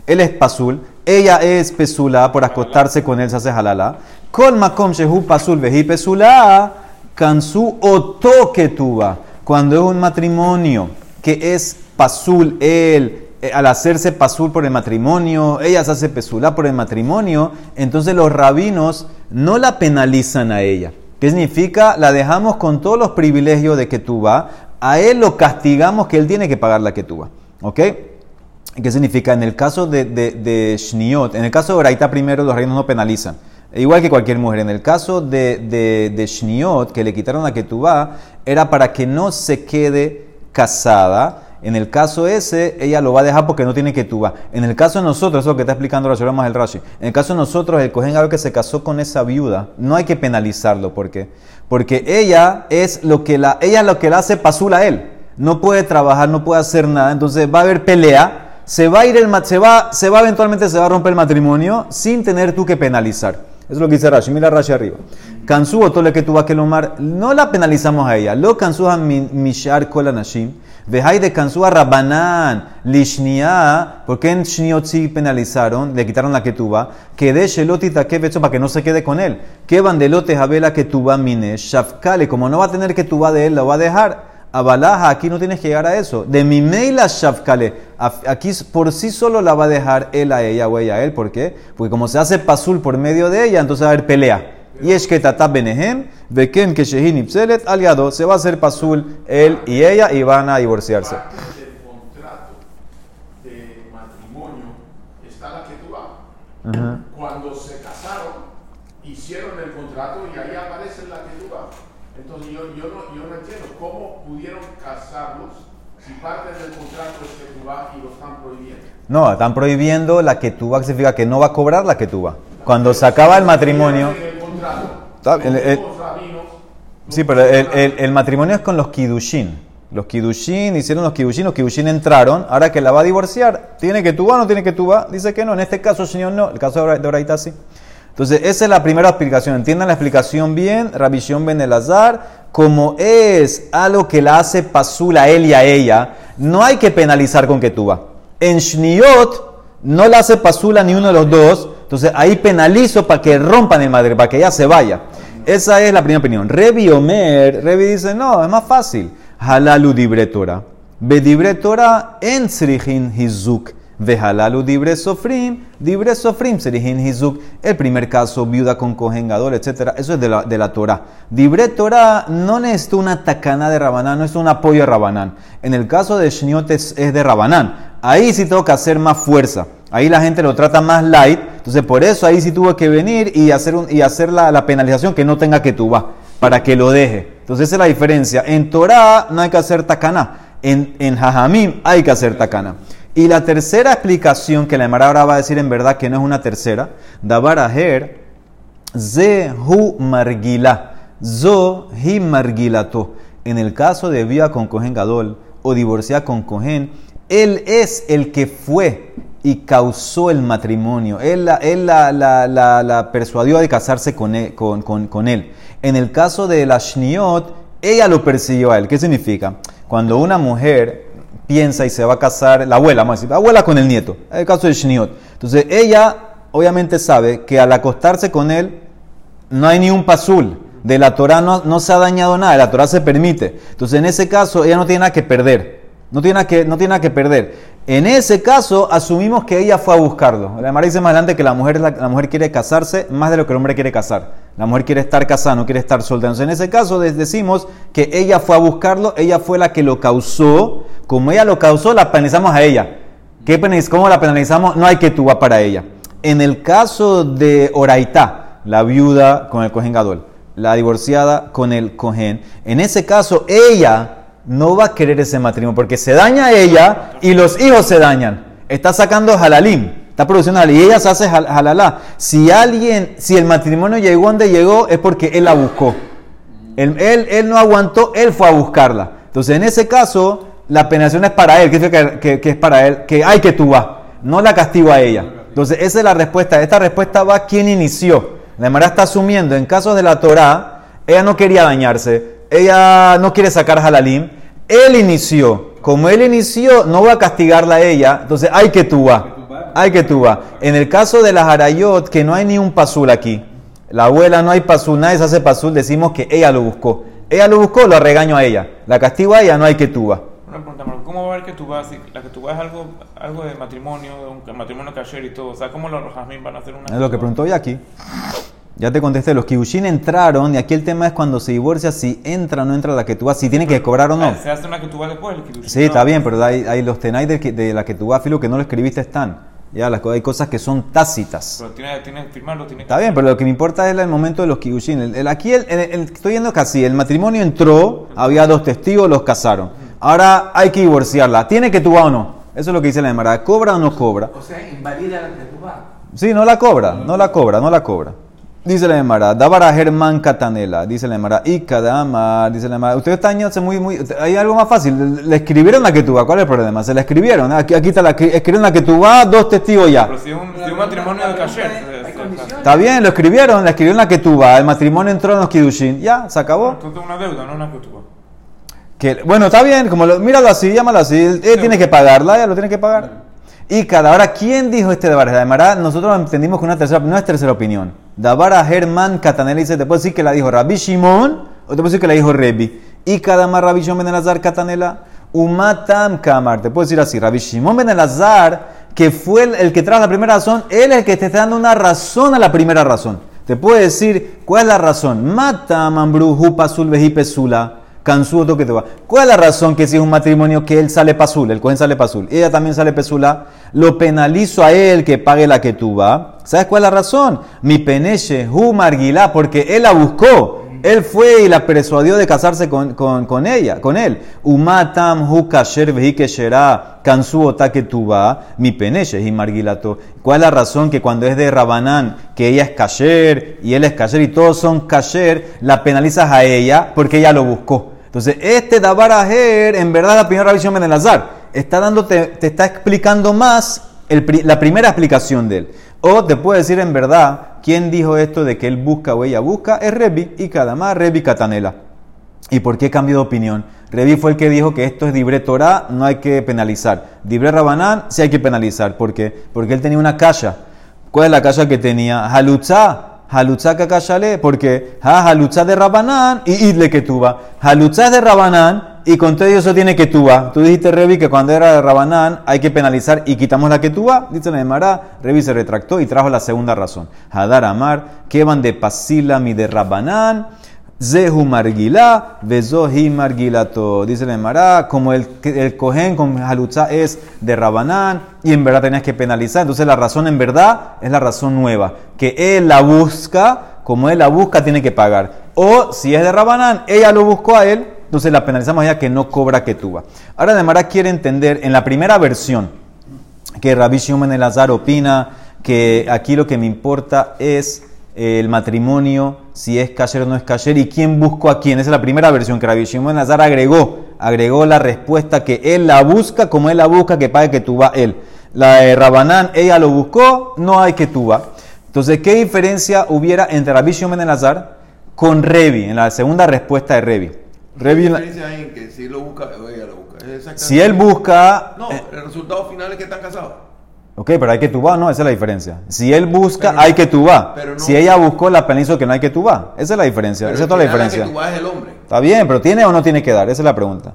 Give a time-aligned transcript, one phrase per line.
[0.07, 3.97] Él es pasul, ella es pesula, por acostarse con él se hace halala.
[4.33, 6.73] Kol makom shehu pasul vehi pesula,
[7.15, 9.17] kansu oto ketuba.
[9.45, 10.91] Cuando es un matrimonio
[11.23, 16.57] que es pasul, él, eh, al hacerse pasul por el matrimonio, ella se hace pesula
[16.57, 20.93] por el matrimonio, entonces los rabinos no la penalizan a ella.
[21.21, 21.97] ¿Qué significa?
[21.97, 26.49] La dejamos con todos los privilegios de ketuba, a él lo castigamos que él tiene
[26.49, 27.29] que pagar la ketuba.
[27.63, 27.81] ¿Ok?
[28.83, 29.33] ¿Qué significa?
[29.33, 32.75] En el caso de, de, de Shniot, en el caso de Oraita primero los reinos
[32.75, 33.37] no penalizan.
[33.75, 34.61] Igual que cualquier mujer.
[34.61, 39.07] En el caso de, de, de Shniot, que le quitaron la ketubá, era para que
[39.07, 43.75] no se quede casada En el caso ese, ella lo va a dejar porque no
[43.75, 44.35] tiene que tuba.
[44.53, 46.81] En el caso de nosotros, eso es lo que está explicando la más el Rashi.
[47.01, 50.05] En el caso de nosotros, el cohen que se casó con esa viuda, no hay
[50.05, 50.95] que penalizarlo.
[50.95, 51.29] ¿Por qué?
[51.69, 55.11] Porque ella es lo que la, ella es lo que la hace pasul a él.
[55.37, 57.11] No puede trabajar, no puede hacer nada.
[57.11, 58.46] Entonces va a haber pelea.
[58.67, 61.17] Se va a ir el se va, se va eventualmente se va a romper el
[61.17, 63.35] matrimonio sin tener tú que penalizar.
[63.35, 64.33] Eso es lo que dice Rashi.
[64.33, 64.97] Mira Rashi arriba.
[65.45, 68.35] Kansu o tole que tú vas que lomar, no la penalizamos a ella.
[68.35, 70.51] Lo kansu a mishar kol anashim.
[70.89, 74.03] Vejai de kansu a rabanan lishnia.
[74.05, 75.95] porque en shniot penalizaron?
[75.95, 76.91] Le quitaron la que tuba.
[77.15, 79.41] Que de shelotita que hecho para que no se quede con él.
[79.65, 81.57] Que bandelote jabela que tuba mine.
[81.57, 84.36] Shafkale, como no va a tener que tuba de él, la va a dejar.
[84.57, 86.25] Abalaja, aquí no tienes que llegar a eso.
[86.25, 90.67] De mi maila shafkale, aquí por sí solo la va a dejar él a ella
[90.67, 91.13] o ella a él.
[91.13, 91.55] ¿Por qué?
[91.77, 94.57] Porque como se hace pasul por medio de ella, entonces va a haber pelea.
[94.81, 96.07] Y es que tata benehem,
[96.55, 100.49] ken que shehin ipselet, aliado, se va a hacer pasul él y ella y van
[100.49, 101.17] a divorciarse.
[101.17, 102.55] Del contrato
[103.45, 104.73] de matrimonio
[105.29, 106.99] está la que tú vas.
[107.15, 108.33] Cuando se casaron,
[109.05, 111.77] hicieron el contrato y ahí aparece la que tú vas.
[112.19, 115.53] Entonces yo, yo, no, yo no entiendo cómo pudieron casarlos
[116.01, 118.96] si parte del contrato es que tú vas y lo están prohibiendo.
[119.09, 122.07] No, están prohibiendo la que tú vas, significa que no va a cobrar la que
[122.07, 122.35] vas.
[122.65, 124.13] Cuando se acaba el matrimonio.
[127.09, 129.65] sí, pero el, matrimonio es con los kidushin.
[129.93, 132.45] Los kidushin hicieron los kidushin, los kidushin entraron.
[132.49, 134.75] Ahora que la va a divorciar, ¿tiene que tú o no tiene que?
[135.13, 135.53] Dice que no.
[135.53, 136.51] En este caso, señor, no.
[136.51, 137.53] El caso de Oraita sí.
[138.09, 139.55] Entonces, esa es la primera explicación.
[139.55, 140.91] Entiendan la explicación bien.
[140.93, 146.15] Rabishon Ben Elazar, como es algo que la hace pasul a él y a ella,
[146.39, 148.16] no hay que penalizar con que tú va.
[148.41, 153.23] En Shniot no la hace pasula ni uno de los dos, entonces ahí penalizo para
[153.23, 155.03] que rompan el madre, para que ella se vaya.
[155.47, 156.49] Esa es la primera opinión.
[156.49, 159.13] Revi Omer, Revi dice, no, es más fácil.
[159.39, 160.63] Halalu dibretora.
[160.99, 163.73] Bedibretora en srihin hizuk.
[163.99, 167.41] Vehalalu dibre sofrim, dibre sofrim, hizuk.
[167.63, 169.93] El primer caso, viuda con cojengador, etc.
[169.97, 171.03] Eso es de la, de la Torah.
[171.31, 175.35] Dibre Torah no necesita una tacana de Rabanán, no es un apoyo de Rabanán.
[175.63, 177.96] En el caso de Shniot es, de Rabanán.
[178.09, 179.67] Ahí sí que hacer más fuerza.
[179.91, 181.41] Ahí la gente lo trata más light.
[181.57, 185.25] Entonces, por eso ahí sí tuvo que venir y hacer, y hacer la, penalización que
[185.25, 187.33] no tenga que tuba, para que lo deje.
[187.41, 188.45] Entonces, esa es la diferencia.
[188.47, 190.59] En Torah no hay que hacer takana.
[190.63, 192.77] En, en Jajamim hay que hacer takana.
[193.13, 196.19] Y la tercera explicación que la Emara ahora va a decir en verdad que no
[196.19, 196.91] es una tercera,
[197.23, 198.21] Dabaraher,
[198.97, 200.93] Zehu Margila,
[201.25, 203.15] Zo Hi Margilato.
[203.45, 206.93] En el caso de vía con Cohen Gadol o divorciada con Cohen,
[207.29, 211.21] él es el que fue y causó el matrimonio.
[211.21, 217.55] Él, la, persuadió de casarse con él, con, él, En el caso de la Shniot,
[217.81, 218.89] ella lo persiguió a él.
[218.89, 219.55] ¿Qué significa?
[219.87, 221.07] Cuando una mujer
[221.47, 223.87] piensa y se va a casar, la abuela, vamos a decir, la abuela con el
[223.87, 225.11] nieto, en el caso de Shniot.
[225.35, 226.17] Entonces ella
[226.51, 228.81] obviamente sabe que al acostarse con él
[229.51, 232.71] no hay ni un pasul, de la Torah no, no se ha dañado nada, la
[232.71, 233.59] Torah se permite.
[233.71, 235.76] Entonces en ese caso ella no tiene nada que perder,
[236.11, 237.77] no tiene que, no tiene que perder.
[237.87, 240.61] En ese caso asumimos que ella fue a buscarlo.
[240.61, 243.47] La Mara dice más adelante que la mujer, la, mujer quiere casarse más de lo
[243.47, 244.35] que el hombre quiere casar.
[244.57, 246.29] La mujer quiere estar casada, no quiere estar soltera.
[246.29, 250.01] Entonces en ese caso decimos que ella fue a buscarlo, ella fue la que lo
[250.01, 252.99] causó como ella lo causó, la penalizamos a ella.
[253.45, 254.75] ¿Qué ¿Cómo la penalizamos?
[254.75, 255.85] No hay que tuba para ella.
[256.23, 261.95] En el caso de Oraitá, la viuda con el cohen gadol, la divorciada con el
[261.95, 267.13] cohen, en ese caso ella no va a querer ese matrimonio porque se daña ella
[267.21, 268.45] y los hijos se dañan.
[268.69, 271.99] Está sacando halalim, está produciendo halalim y ella se hace halalá.
[272.17, 275.95] Si alguien, si el matrimonio llegó donde llegó es porque él la buscó.
[276.77, 279.13] Él, él, él no aguantó, él fue a buscarla.
[279.27, 283.25] Entonces en ese caso la penalización es para él, que, que, es para él, que
[283.25, 283.73] hay que tú
[284.23, 285.25] no la castigo a ella.
[285.49, 286.61] Entonces, esa es la respuesta.
[286.61, 288.37] Esta respuesta va a quien inició.
[288.59, 293.33] La Mara está asumiendo, en casos de la Torah, ella no quería dañarse, ella no
[293.33, 294.29] quiere sacar halalim,
[294.69, 295.75] él inició.
[295.81, 299.25] Como él inició, no va a castigarla a ella, entonces hay que tú vas.
[299.75, 300.39] Hay que tú vas.
[300.61, 303.45] En el caso de las harayot, que no hay ni un pasul aquí,
[303.91, 307.05] la abuela no hay pasul, nadie se hace pasul, decimos que ella lo buscó.
[307.31, 308.69] Ella lo buscó, lo regaño a ella.
[308.87, 310.21] La castigo a ella, no hay que tú vas.
[311.05, 313.55] ¿cómo va a ver que tú vas, la que tú vas es algo, algo de
[313.55, 314.13] matrimonio,
[314.45, 315.51] un matrimonio kasher y todo?
[315.51, 316.85] O sea, ¿cómo los rojasmín van a hacer una...
[316.87, 317.79] Es lo que preguntó ya aquí.
[318.79, 322.21] Ya te contesté, los kibushin entraron y aquí el tema es cuando se divorcia, si
[322.25, 324.35] entra o no entra la que tú vas, si tiene que cobrar o no.
[324.43, 325.71] Se hace una que tú vas después, el kibushin.
[325.71, 328.39] Sí, está bien, pero hay, hay los tenáis de, de, la que tú vas, filo,
[328.39, 329.47] que no lo escribiste están.
[329.73, 331.57] Ya, las, hay cosas que son tácitas.
[331.59, 333.97] Pero tiene, tiene que firmarlo, tiene que Está bien, pero lo que me importa es
[333.97, 335.15] el momento de los kibushin.
[335.15, 339.71] El, aquí el, estoy viendo casi, el matrimonio entró, había dos testigos, los casaron.
[340.01, 341.49] Ahora hay que divorciarla.
[341.49, 342.35] ¿Tiene que tuba o no?
[342.55, 343.43] Eso es lo que dice la Emara.
[343.43, 344.31] ¿Cobra o no cobra?
[344.39, 345.85] O sea, invalida la ketubá.
[346.15, 348.13] Sí, no la cobra, no la cobra, no la cobra.
[348.67, 352.97] Dice la Emara, Dabara Germán Catanela, dice la Emara, y Kadama, dice la Emara.
[352.97, 354.05] Ustedes están yéndose muy, muy.
[354.19, 355.29] Hay algo más fácil.
[355.29, 356.83] Le escribieron la que tú ¿cuál es el problema?
[356.83, 357.53] Se la escribieron.
[357.53, 359.01] Aquí, aquí está la escribieron la que tú
[359.31, 360.09] dos testigos ya.
[360.09, 361.83] Pero si es un, si un matrimonio de condiciones.
[362.57, 366.01] Está bien, lo escribieron, la escribieron la que tú el matrimonio entró en los Kidushin,
[366.01, 366.73] ya, se acabó.
[366.73, 368.01] Tú tienes una deuda, no una ketubá.
[368.99, 372.49] Que, bueno, está bien, como lo, míralo así, llámalo así, él, tiene que pagarla, ya
[372.49, 373.23] lo tiene que pagar.
[373.69, 375.29] Y cada ahora, ¿quién dijo este Dabar?
[375.29, 378.06] Además, nosotros entendimos que una tercera, no es tercera opinión.
[378.17, 381.85] Dabara Germán Catanela dice, te puedo decir que la dijo Rabbi Shimon, o te puedo
[381.85, 382.83] decir que la dijo Rebi.
[383.05, 385.01] Y cada más Rabbi Shimon ben Elazar Catanela,
[385.33, 390.01] Umatam Kamar, te puedo decir así, Rabbi Shimon ben Elazar, que fue el, que trajo
[390.01, 392.83] la primera razón, él es el que te está dando una razón a la primera
[392.83, 393.21] razón.
[393.47, 395.35] Te puede decir, ¿cuál es la razón?
[395.35, 397.15] Matam Ambruhu Pasul Veji
[399.07, 401.77] ¿Cuál es la razón que si es un matrimonio que él sale pasul, el cohen
[401.77, 405.97] sale pasul, ella también sale pesula, lo penalizo a él que pague la que tú
[405.97, 406.39] va?
[406.45, 407.41] ¿Sabes cuál es la razón?
[407.63, 410.63] Mi peneche, hu marguilá, porque él la buscó.
[410.83, 414.21] Él fue y la persuadió de casarse con, con, con ella, con él.
[414.45, 417.57] Umatam hu kasher vehi kesherá, kansu
[418.59, 419.33] mi peneche y.
[420.23, 423.83] ¿Cuál es la razón que cuando es de Rabanán, que ella es kasher y él
[423.83, 427.96] es kasher y todos son kasher, la penalizas a ella porque ella lo buscó?
[428.17, 432.65] Entonces, este Dabar Ajer, en verdad, la primera revisión en azar, está dándote, te está
[432.65, 435.69] explicando más la primera explicación de él.
[436.01, 439.41] O te puede decir en verdad, ¿quién dijo esto de que él busca o ella
[439.41, 439.77] busca?
[439.77, 441.75] Es Rebi y cada más Rebi Catanela.
[442.49, 443.67] ¿Y por qué cambió de opinión?
[443.91, 447.19] Revi fue el que dijo que esto es Dibre Torah, no hay que penalizar.
[447.23, 448.97] Dibre Rabanán, sí hay que penalizar.
[448.97, 449.45] ¿Por qué?
[449.53, 450.57] Porque él tenía una calla.
[451.11, 452.25] ¿Cuál es la calla que tenía?
[452.35, 453.16] Halutza.
[453.29, 457.41] Halutza kakashale, porque ha halutza de Rabanán y idle que tuba.
[457.61, 460.53] Halutza de Rabanán y con todo eso tiene que tuba.
[460.53, 463.91] Tú dijiste, Revi, que cuando era de Rabanán hay que penalizar y quitamos la que
[463.91, 464.29] tuba.
[464.31, 467.09] Dice la Emara, Revi se retractó y trajo la segunda razón.
[467.31, 470.49] Hadar Amar, que van de Pasila mi de Rabanán.
[471.03, 474.07] Zehu margila, vezohi margilato.
[474.07, 478.81] Dice la Emara, como el, el cohen con halutza es de Rabanán y en verdad
[478.81, 479.63] tenías que penalizar.
[479.63, 481.95] Entonces la razón en verdad es la razón nueva.
[482.17, 485.47] Que él la busca, como él la busca, tiene que pagar.
[485.55, 489.11] O si es de Rabanán, ella lo buscó a él, entonces la penalizamos ya que
[489.11, 490.05] no cobra que tuba.
[490.35, 492.71] Ahora la Emara quiere entender en la primera versión
[493.61, 495.31] que Rabbi Shimon el Azar opina
[495.63, 497.83] que aquí lo que me importa es
[498.17, 501.79] el matrimonio, si es kasher o no es kasher, y quién buscó a quién.
[501.79, 504.07] Esa es la primera versión que Rabbi Shimon Nazar agregó.
[504.19, 507.77] Agregó la respuesta que él la busca como él la busca, que pague que tú
[507.77, 508.17] va él.
[508.55, 511.43] La de Rabanán, ella lo buscó, no hay que tú va.
[511.87, 514.79] Entonces, ¿qué diferencia hubiera entre Rabbi Shimon Nazar
[515.15, 517.33] con Revi, en la segunda respuesta de Revi?
[517.77, 520.07] Revi, ¿Qué en la- diferencia hay en que si lo busca o ella lo busca?
[520.57, 521.75] Si él busca...
[521.79, 523.53] No, eh, el resultado final es que están casados.
[524.19, 525.81] Ok, pero hay que tuba, no, esa es la diferencia.
[525.89, 527.55] Si él busca, Pero hay que tuba.
[527.55, 529.75] pero no- si ella buscó, la penalizo que no hay que tuba.
[529.77, 530.51] Esa es la diferencia.
[530.51, 531.25] Esa es toda la diferencia.
[531.25, 531.93] que es el hombre.
[532.03, 533.51] Está bien, pero ¿tiene o no tiene que dar?
[533.51, 534.15] Esa es la pregunta.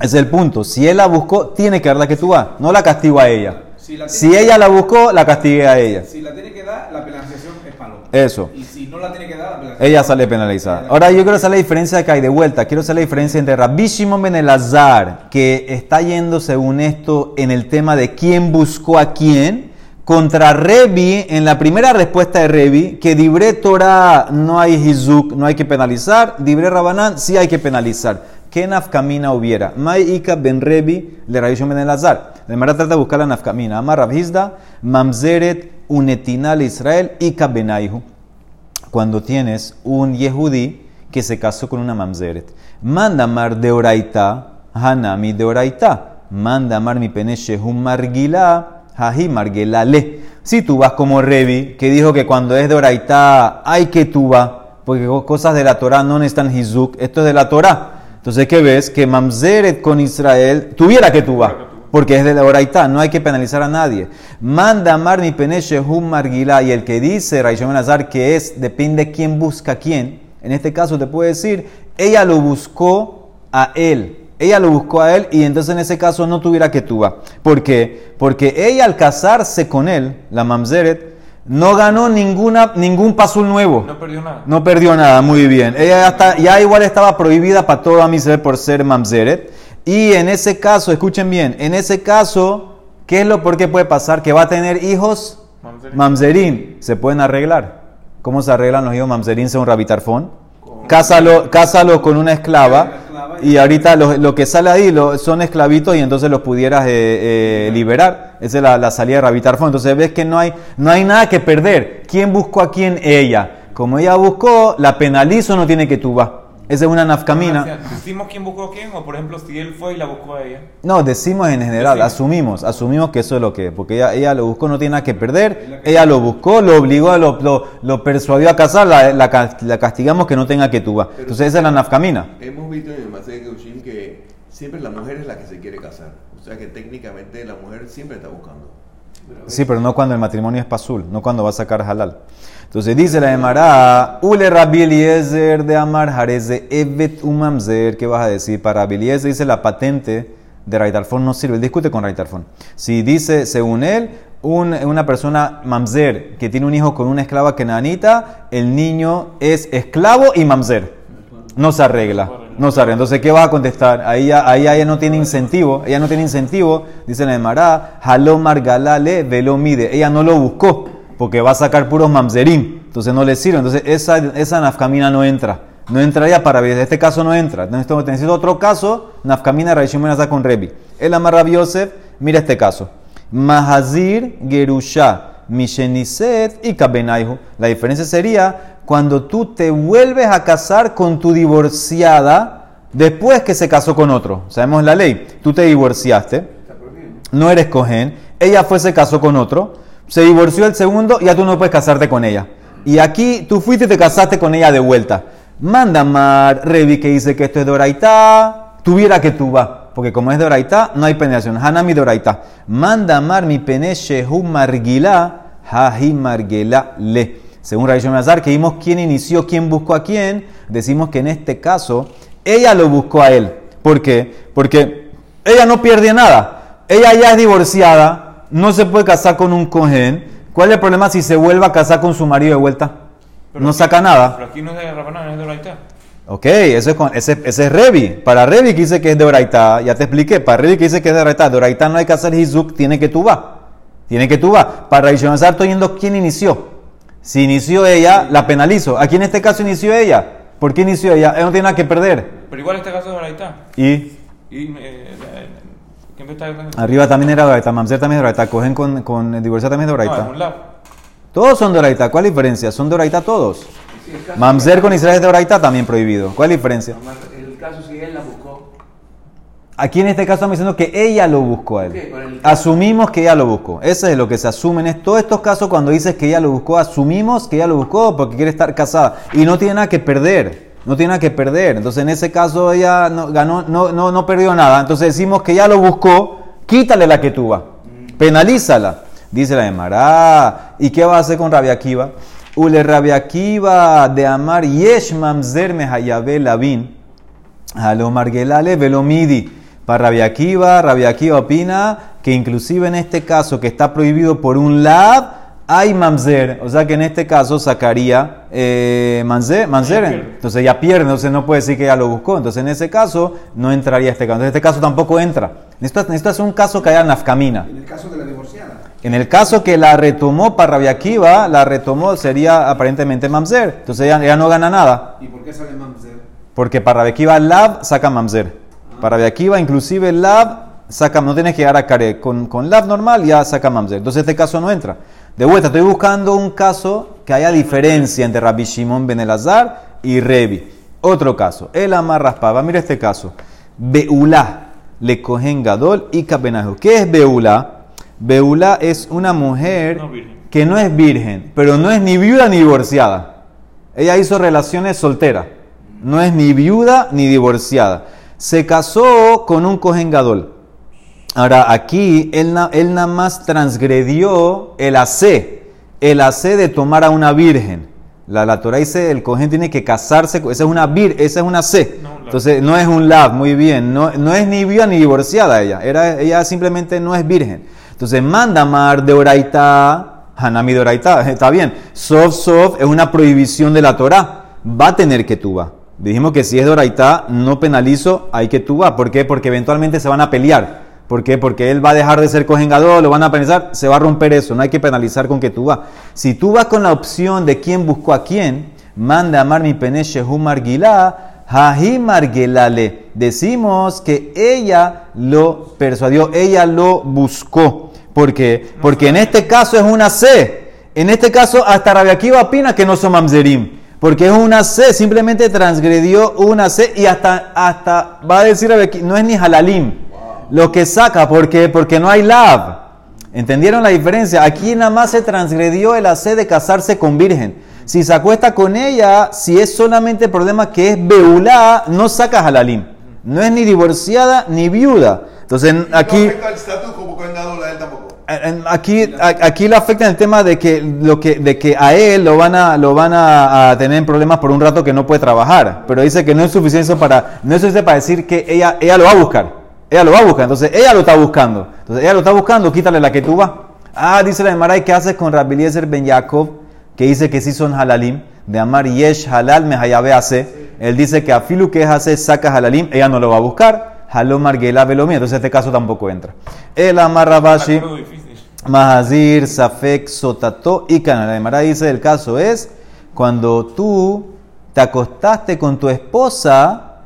[0.00, 0.64] Ese es el punto.
[0.64, 2.56] Si él la buscó, tiene que dar la que tuba.
[2.58, 3.62] No la castigo a ella.
[3.76, 6.02] Si la Si ella la buscó, la castigué a ella.
[6.04, 7.96] Si la tiene que dar, la penalización es palo.
[8.24, 8.50] Eso.
[8.54, 10.86] Y si no la tiene que dar, la Ella sale penalizada.
[10.88, 12.64] Ahora yo quiero saber la diferencia que hay de vuelta.
[12.64, 17.50] Quiero saber la diferencia entre Rabbi Shimon ben Elazar, que está yendo según esto en
[17.50, 19.70] el tema de quién buscó a quién,
[20.04, 25.44] contra Revi, en la primera respuesta de Revi, que Dibre Torah no hay hizuk, no
[25.44, 28.38] hay que penalizar, Dibre Rabanán sí hay que penalizar.
[28.50, 29.74] ¿Qué nafkamina hubiera?
[29.76, 32.32] Mai Ika ben Revi le Rabbi Shimon ben Elazar.
[32.48, 33.76] La trata de buscar la nafkamina.
[33.76, 38.02] Amar Rabhizda, Mamzeret unetinal Israel Ika benaihu
[38.90, 42.54] cuando tienes un yehudí que se casó con una mamzeret.
[42.82, 46.14] Manda mar de oraita, hanami de oraita.
[46.30, 49.30] Manda mar mi peneche un margila, haji.
[50.42, 54.76] Si tú vas como Revi, que dijo que cuando es de oraita hay que tuba,
[54.84, 57.92] porque cosas de la Torah no necesitan hizuk, esto es de la Torah.
[58.16, 58.90] Entonces, ¿qué ves?
[58.90, 61.67] Que mamzeret con Israel tuviera que tuba.
[61.90, 64.08] Porque es de la oraita, no hay que penalizar a nadie.
[64.40, 66.62] Manda amar mi peneche hum margila.
[66.62, 70.20] Y el que dice, Raishon Azar, que es, depende de quién busca a quién.
[70.42, 74.16] En este caso te puede decir, ella lo buscó a él.
[74.38, 77.16] Ella lo buscó a él y entonces en ese caso no tuviera que tuba.
[77.42, 78.14] ¿Por qué?
[78.18, 83.82] Porque ella al casarse con él, la mamzeret, no ganó ninguna, ningún pasul nuevo.
[83.86, 84.42] No perdió nada.
[84.46, 85.74] No perdió nada, muy bien.
[85.76, 88.08] Ella ya, está- ya igual estaba prohibida para todo a
[88.42, 89.50] por ser mamzeret.
[89.84, 92.74] Y en ese caso, escuchen bien, en ese caso,
[93.06, 94.22] ¿qué es lo por qué puede pasar?
[94.22, 95.42] Que va a tener hijos
[95.94, 96.76] mamzerín.
[96.80, 97.82] Se pueden arreglar.
[98.22, 100.30] ¿Cómo se arreglan los hijos mamzerín según Rabitarfón?
[100.86, 102.92] Cásalo, cásalo con una esclava.
[103.42, 107.68] y ahorita lo, lo que sale ahí lo- son esclavitos y entonces los pudieras eh,
[107.68, 108.36] eh, liberar.
[108.40, 109.68] Esa es la, la salida de Rabitar Fon.
[109.68, 112.02] Entonces ves que no hay, no hay nada que perder.
[112.08, 112.98] ¿Quién buscó a quién?
[113.02, 113.50] Ella.
[113.74, 116.42] Como ella buscó, la penalizo, no tiene que tuba.
[116.68, 117.78] Esa es una nafcamina.
[117.90, 118.90] ¿Decimos quién buscó a quién?
[118.94, 120.60] O por ejemplo, si él fue y la buscó a ella.
[120.82, 122.12] No, decimos en general, Decimos.
[122.12, 124.90] asumimos, asumimos que eso es lo que es, porque ella, ella lo buscó, no tiene
[124.92, 129.12] nada que perder, ella lo buscó, lo obligó, lo, lo, lo persuadió a casar, la,
[129.14, 131.08] la, la castigamos que no tenga que tuba.
[131.18, 132.36] Entonces esa es la nafkamina.
[132.40, 135.78] Hemos visto en el Masé Geushim que siempre la mujer es la que se quiere
[135.78, 136.12] casar.
[136.38, 138.70] O sea que técnicamente la mujer siempre está buscando.
[139.46, 142.18] Sí, pero no cuando el matrimonio es pasul, no cuando va a sacar halal.
[142.68, 148.22] Entonces dice la Emara, Ule Rabbi Eliezer de Amar Jarez de Evet Umamzer, ¿qué vas
[148.26, 148.60] a decir?
[148.60, 150.34] Para Rabbi Eliezer dice la patente
[150.66, 152.44] de Raitarfon no sirve, él discute con Raitarfon.
[152.76, 154.10] Si dice, según él,
[154.42, 159.70] un- una persona mamzer que tiene un hijo con una esclava kenanita, el niño es
[159.72, 160.92] esclavo y mamzer.
[161.56, 162.30] No se arregla.
[162.58, 162.92] No se arregla.
[162.94, 164.02] Entonces, ¿qué vas a contestar?
[164.02, 165.82] Ahí, ahí ella no tiene incentivo.
[165.86, 166.84] Ella no tiene incentivo.
[167.06, 169.96] Dice la Emara, Jaló Margalale velo mide.
[169.96, 170.84] Ella no lo buscó
[171.18, 172.80] porque va a sacar puros mamzerim.
[172.86, 173.58] Entonces no le sirve.
[173.58, 175.60] Entonces esa, esa nafkamina no entra.
[175.90, 177.66] No entraría para En este caso no entra.
[177.66, 179.12] Necesito, necesito otro caso.
[179.24, 180.70] Nafkamina Raishim está con Rebi.
[180.98, 182.88] El Amar Rabbi Yosef, mira este caso.
[183.30, 187.38] Mahazir Gerusha Misheniset y Kabenaihu.
[187.58, 192.58] La diferencia sería cuando tú te vuelves a casar con tu divorciada
[192.92, 194.44] después que se casó con otro.
[194.48, 195.26] Sabemos la ley.
[195.42, 196.48] Tú te divorciaste,
[197.32, 199.74] no eres cohen, ella fue, se casó con otro,
[200.08, 202.46] se divorció el segundo ya tú no puedes casarte con ella.
[202.84, 205.24] Y aquí tú fuiste y te casaste con ella de vuelta.
[205.60, 207.72] Manda Mar, Revi que dice que esto es de
[208.82, 209.68] tuviera que tú vas.
[209.94, 211.56] Porque como es de no hay penetración.
[211.56, 212.42] Hanami de Oraitá.
[212.68, 217.40] Manda Mar mi pene shehu margila, hahi margela le.
[217.60, 221.60] Según Raishon Azar, que vimos quién inició, quién buscó a quién, decimos que en este
[221.60, 222.08] caso
[222.44, 223.52] ella lo buscó a él.
[223.82, 224.48] ¿Por qué?
[224.54, 225.10] Porque
[225.44, 226.78] ella no pierde nada.
[226.88, 230.26] Ella ya es divorciada, no se puede casar con un cohen.
[230.52, 232.90] ¿Cuál es el problema si se vuelve a casar con su marido de vuelta?
[233.52, 234.36] Pero no aquí- saca nada.
[234.36, 235.78] Pero aquí no es de Rabanán, es de Oraitá.
[236.26, 238.08] Ok, eso es con- ese, ese es Revi.
[238.24, 240.40] Para Revi que dice que es de Oraitá, ya te expliqué.
[240.40, 242.74] Para Revi que dice que es de Oraitá, de Oraitá no hay que hacer Hizuk,
[242.76, 243.60] tiene que tú va.
[244.08, 244.88] Tiene que tú va.
[244.88, 246.68] Para Raishonazar estoy viendo quién inició.
[247.22, 248.98] Si inició ella, la penalizo.
[248.98, 250.24] Aquí en este caso inició ella.
[250.58, 251.32] ¿Por qué inició ella?
[251.36, 252.28] Ella no tiene nada que perder.
[252.50, 253.56] Pero igual este caso es de Oraitá.
[253.76, 253.82] Y
[254.50, 255.48] Y, eh, eh,
[256.16, 256.17] ¿quién me está diciendo?
[256.76, 259.76] Arriba también era de Oraitá, Mamzer también es de Oraitá, cogen con, con el divorciado
[259.76, 260.54] también es No, lado.
[261.32, 262.10] Todos son de Oraitá.
[262.10, 262.72] ¿Cuál es la diferencia?
[262.72, 263.66] Son de Oraitá todos.
[264.26, 266.32] Caso- Mamzer con Israel es de Oraitá también prohibido.
[266.34, 266.96] ¿Cuál es la diferencia?
[267.36, 268.72] El caso si él la buscó.
[269.76, 271.92] Aquí en este caso estamos diciendo que ella lo buscó a él.
[271.92, 273.80] Ok, pero el- Asumimos que ella lo buscó.
[273.82, 276.50] Eso es lo que se asume en todos estos casos cuando dices que ella lo
[276.50, 276.78] buscó.
[276.78, 280.67] Asumimos que ella lo buscó porque quiere estar casada y no tiene nada que perder.
[280.88, 281.76] No tiene nada que perder.
[281.76, 284.80] Entonces en ese caso ella no, ganó, no, no, no perdió nada.
[284.80, 286.40] Entonces decimos que ella lo buscó.
[286.64, 287.62] Quítale la que tuva.
[288.16, 289.02] Penalízala.
[289.30, 290.76] Dice la de Mará.
[290.78, 292.12] ¿Y qué va a hacer con Rabia Akiva?
[292.56, 296.96] Ule Rabia Akiva de Amar Yesh Mamzer Mehayabe Lavin.
[297.74, 299.52] Alo Margelale Velomidi.
[299.84, 304.56] Para Rabia Akiva, Rabia Akiva opina que inclusive en este caso que está prohibido por
[304.56, 305.32] un lab,
[305.68, 306.60] hay mamzer.
[306.64, 309.68] O sea que en este caso sacaría eh, manzer.
[310.04, 312.38] Entonces ya pierde, entonces no puede decir que ya lo buscó.
[312.38, 314.36] Entonces en ese caso no entraría este caso.
[314.36, 315.52] Entonces este caso tampoco entra.
[315.78, 317.66] Necesito hacer un caso que haya nafkamina.
[317.68, 318.80] En el caso de la divorciada.
[319.02, 323.76] En el caso que la retomó para Rabia Akiva, la retomó sería aparentemente mamzer.
[323.80, 325.18] Entonces ella, ella no gana nada.
[325.20, 326.18] ¿Y por qué sale mamzer?
[326.54, 328.52] Porque para Rekiva Lab saca Mamzer.
[329.00, 332.18] Para Rekiva, inclusive Lab saca, no tienes que llegar a Care.
[332.18, 333.98] Con, con Lab normal ya saca Mamzer.
[333.98, 334.96] Entonces este caso no entra.
[335.38, 340.18] De vuelta, estoy buscando un caso que haya diferencia entre Rabbi Shimon Ben Elazar y
[340.18, 340.68] Revi.
[341.00, 341.70] Otro caso.
[341.72, 342.60] El Amar raspaba.
[342.60, 343.34] Mira este caso.
[343.76, 344.72] Beulá.
[344.98, 346.74] Le cogen Gadol y Kabenahu.
[346.74, 347.82] ¿Qué es Beulá?
[348.18, 350.10] Beulá es una mujer No
[350.50, 353.44] que no es virgen, pero no es ni viuda ni divorciada.
[353.94, 355.46] Ella hizo relaciones solteras.
[356.02, 358.06] No es ni viuda ni divorciada.
[358.38, 360.57] Se casó con un Cohen Gadol.
[361.38, 365.60] Ahora, aquí él, él nada más transgredió el AC.
[366.00, 367.86] El AC de tomar a una virgen.
[368.26, 370.42] La, la Torah dice el Cohen tiene que casarse.
[370.42, 372.00] con- Esa es una vir, esa es una C.
[372.02, 372.24] No, un lab.
[372.26, 373.94] Entonces, no es un lab, muy bien.
[373.94, 375.80] No, no es ni viuda ni divorciada ella.
[375.82, 377.62] Era, ella simplemente no es virgen.
[377.92, 381.20] Entonces, manda mar de Oraitá, Hanami de Oraitá.
[381.30, 381.72] Está bien.
[381.92, 384.56] Sof, sof es una prohibición de la Torah.
[384.68, 385.72] Va a tener que tuba.
[385.98, 388.96] Dijimos que si es de Oraitá, no penalizo, hay que tuba.
[388.96, 389.24] ¿Por qué?
[389.24, 390.87] Porque eventualmente se van a pelear.
[391.08, 391.38] ¿Por qué?
[391.38, 393.98] Porque él va a dejar de ser cojengador, lo van a penalizar, se va a
[393.98, 394.54] romper eso.
[394.54, 395.80] No hay que penalizar con que tú vas.
[396.12, 400.04] Si tú vas con la opción de quién buscó a quién, manda amar mi pene
[400.04, 400.38] shehu
[401.48, 403.06] Jahi margelale.
[403.14, 407.90] Decimos que ella lo persuadió, ella lo buscó.
[408.12, 408.74] ¿Por qué?
[408.82, 410.68] Porque en este caso es una C.
[410.94, 413.78] En este caso, hasta Rabia Akiva opina que no son mamzerim.
[413.98, 418.82] Porque es una C, simplemente transgredió una C y hasta, hasta va a decir Rabbi
[418.82, 420.07] Akiva, no es ni halalim.
[420.50, 421.68] Lo que saca, ¿por qué?
[421.68, 422.78] Porque no hay lab.
[423.32, 424.42] ¿Entendieron la diferencia?
[424.42, 427.56] Aquí nada más se transgredió el AC de casarse con virgen.
[427.84, 432.40] Si se acuesta con ella, si es solamente el problema que es beulá, no saca
[432.46, 432.84] halalim.
[433.24, 435.22] No es ni divorciada ni viuda.
[435.42, 436.16] Entonces aquí...
[436.16, 438.08] No afecta el estatus como a él tampoco.
[438.66, 442.24] Aquí, a- aquí le afecta el tema de que, lo que, de que a él
[442.24, 445.06] lo van, a, lo van a, a tener en problemas por un rato que no
[445.06, 445.84] puede trabajar.
[445.86, 448.98] Pero dice que no es suficiente para, no es suficiente para decir que ella, ella
[448.98, 449.57] lo va a buscar.
[449.90, 450.42] Ella lo va a buscar.
[450.42, 451.68] Entonces ella lo está buscando.
[451.80, 453.50] Entonces ella lo está buscando, quítale la que tú vas.
[453.94, 456.50] Ah, dice la Emara, ¿qué haces con Rabbi Eliezer ben Yaakov?
[456.96, 458.22] Que dice que sí son halalim.
[458.46, 460.68] De amar yesh halal me hayabe hace.
[460.78, 463.40] Él dice que a filu que es hace saca halalim, ella no lo va a
[463.40, 464.06] buscar.
[464.10, 464.82] Halom margela.
[464.82, 466.34] Entonces este caso tampoco entra.
[466.74, 467.80] El amar Rabashi.
[468.66, 471.28] Mahazir, Safek, Sotato y Canal.
[471.28, 472.70] La Gemara dice: el caso es
[473.14, 474.34] cuando tú
[474.72, 476.96] te acostaste con tu esposa,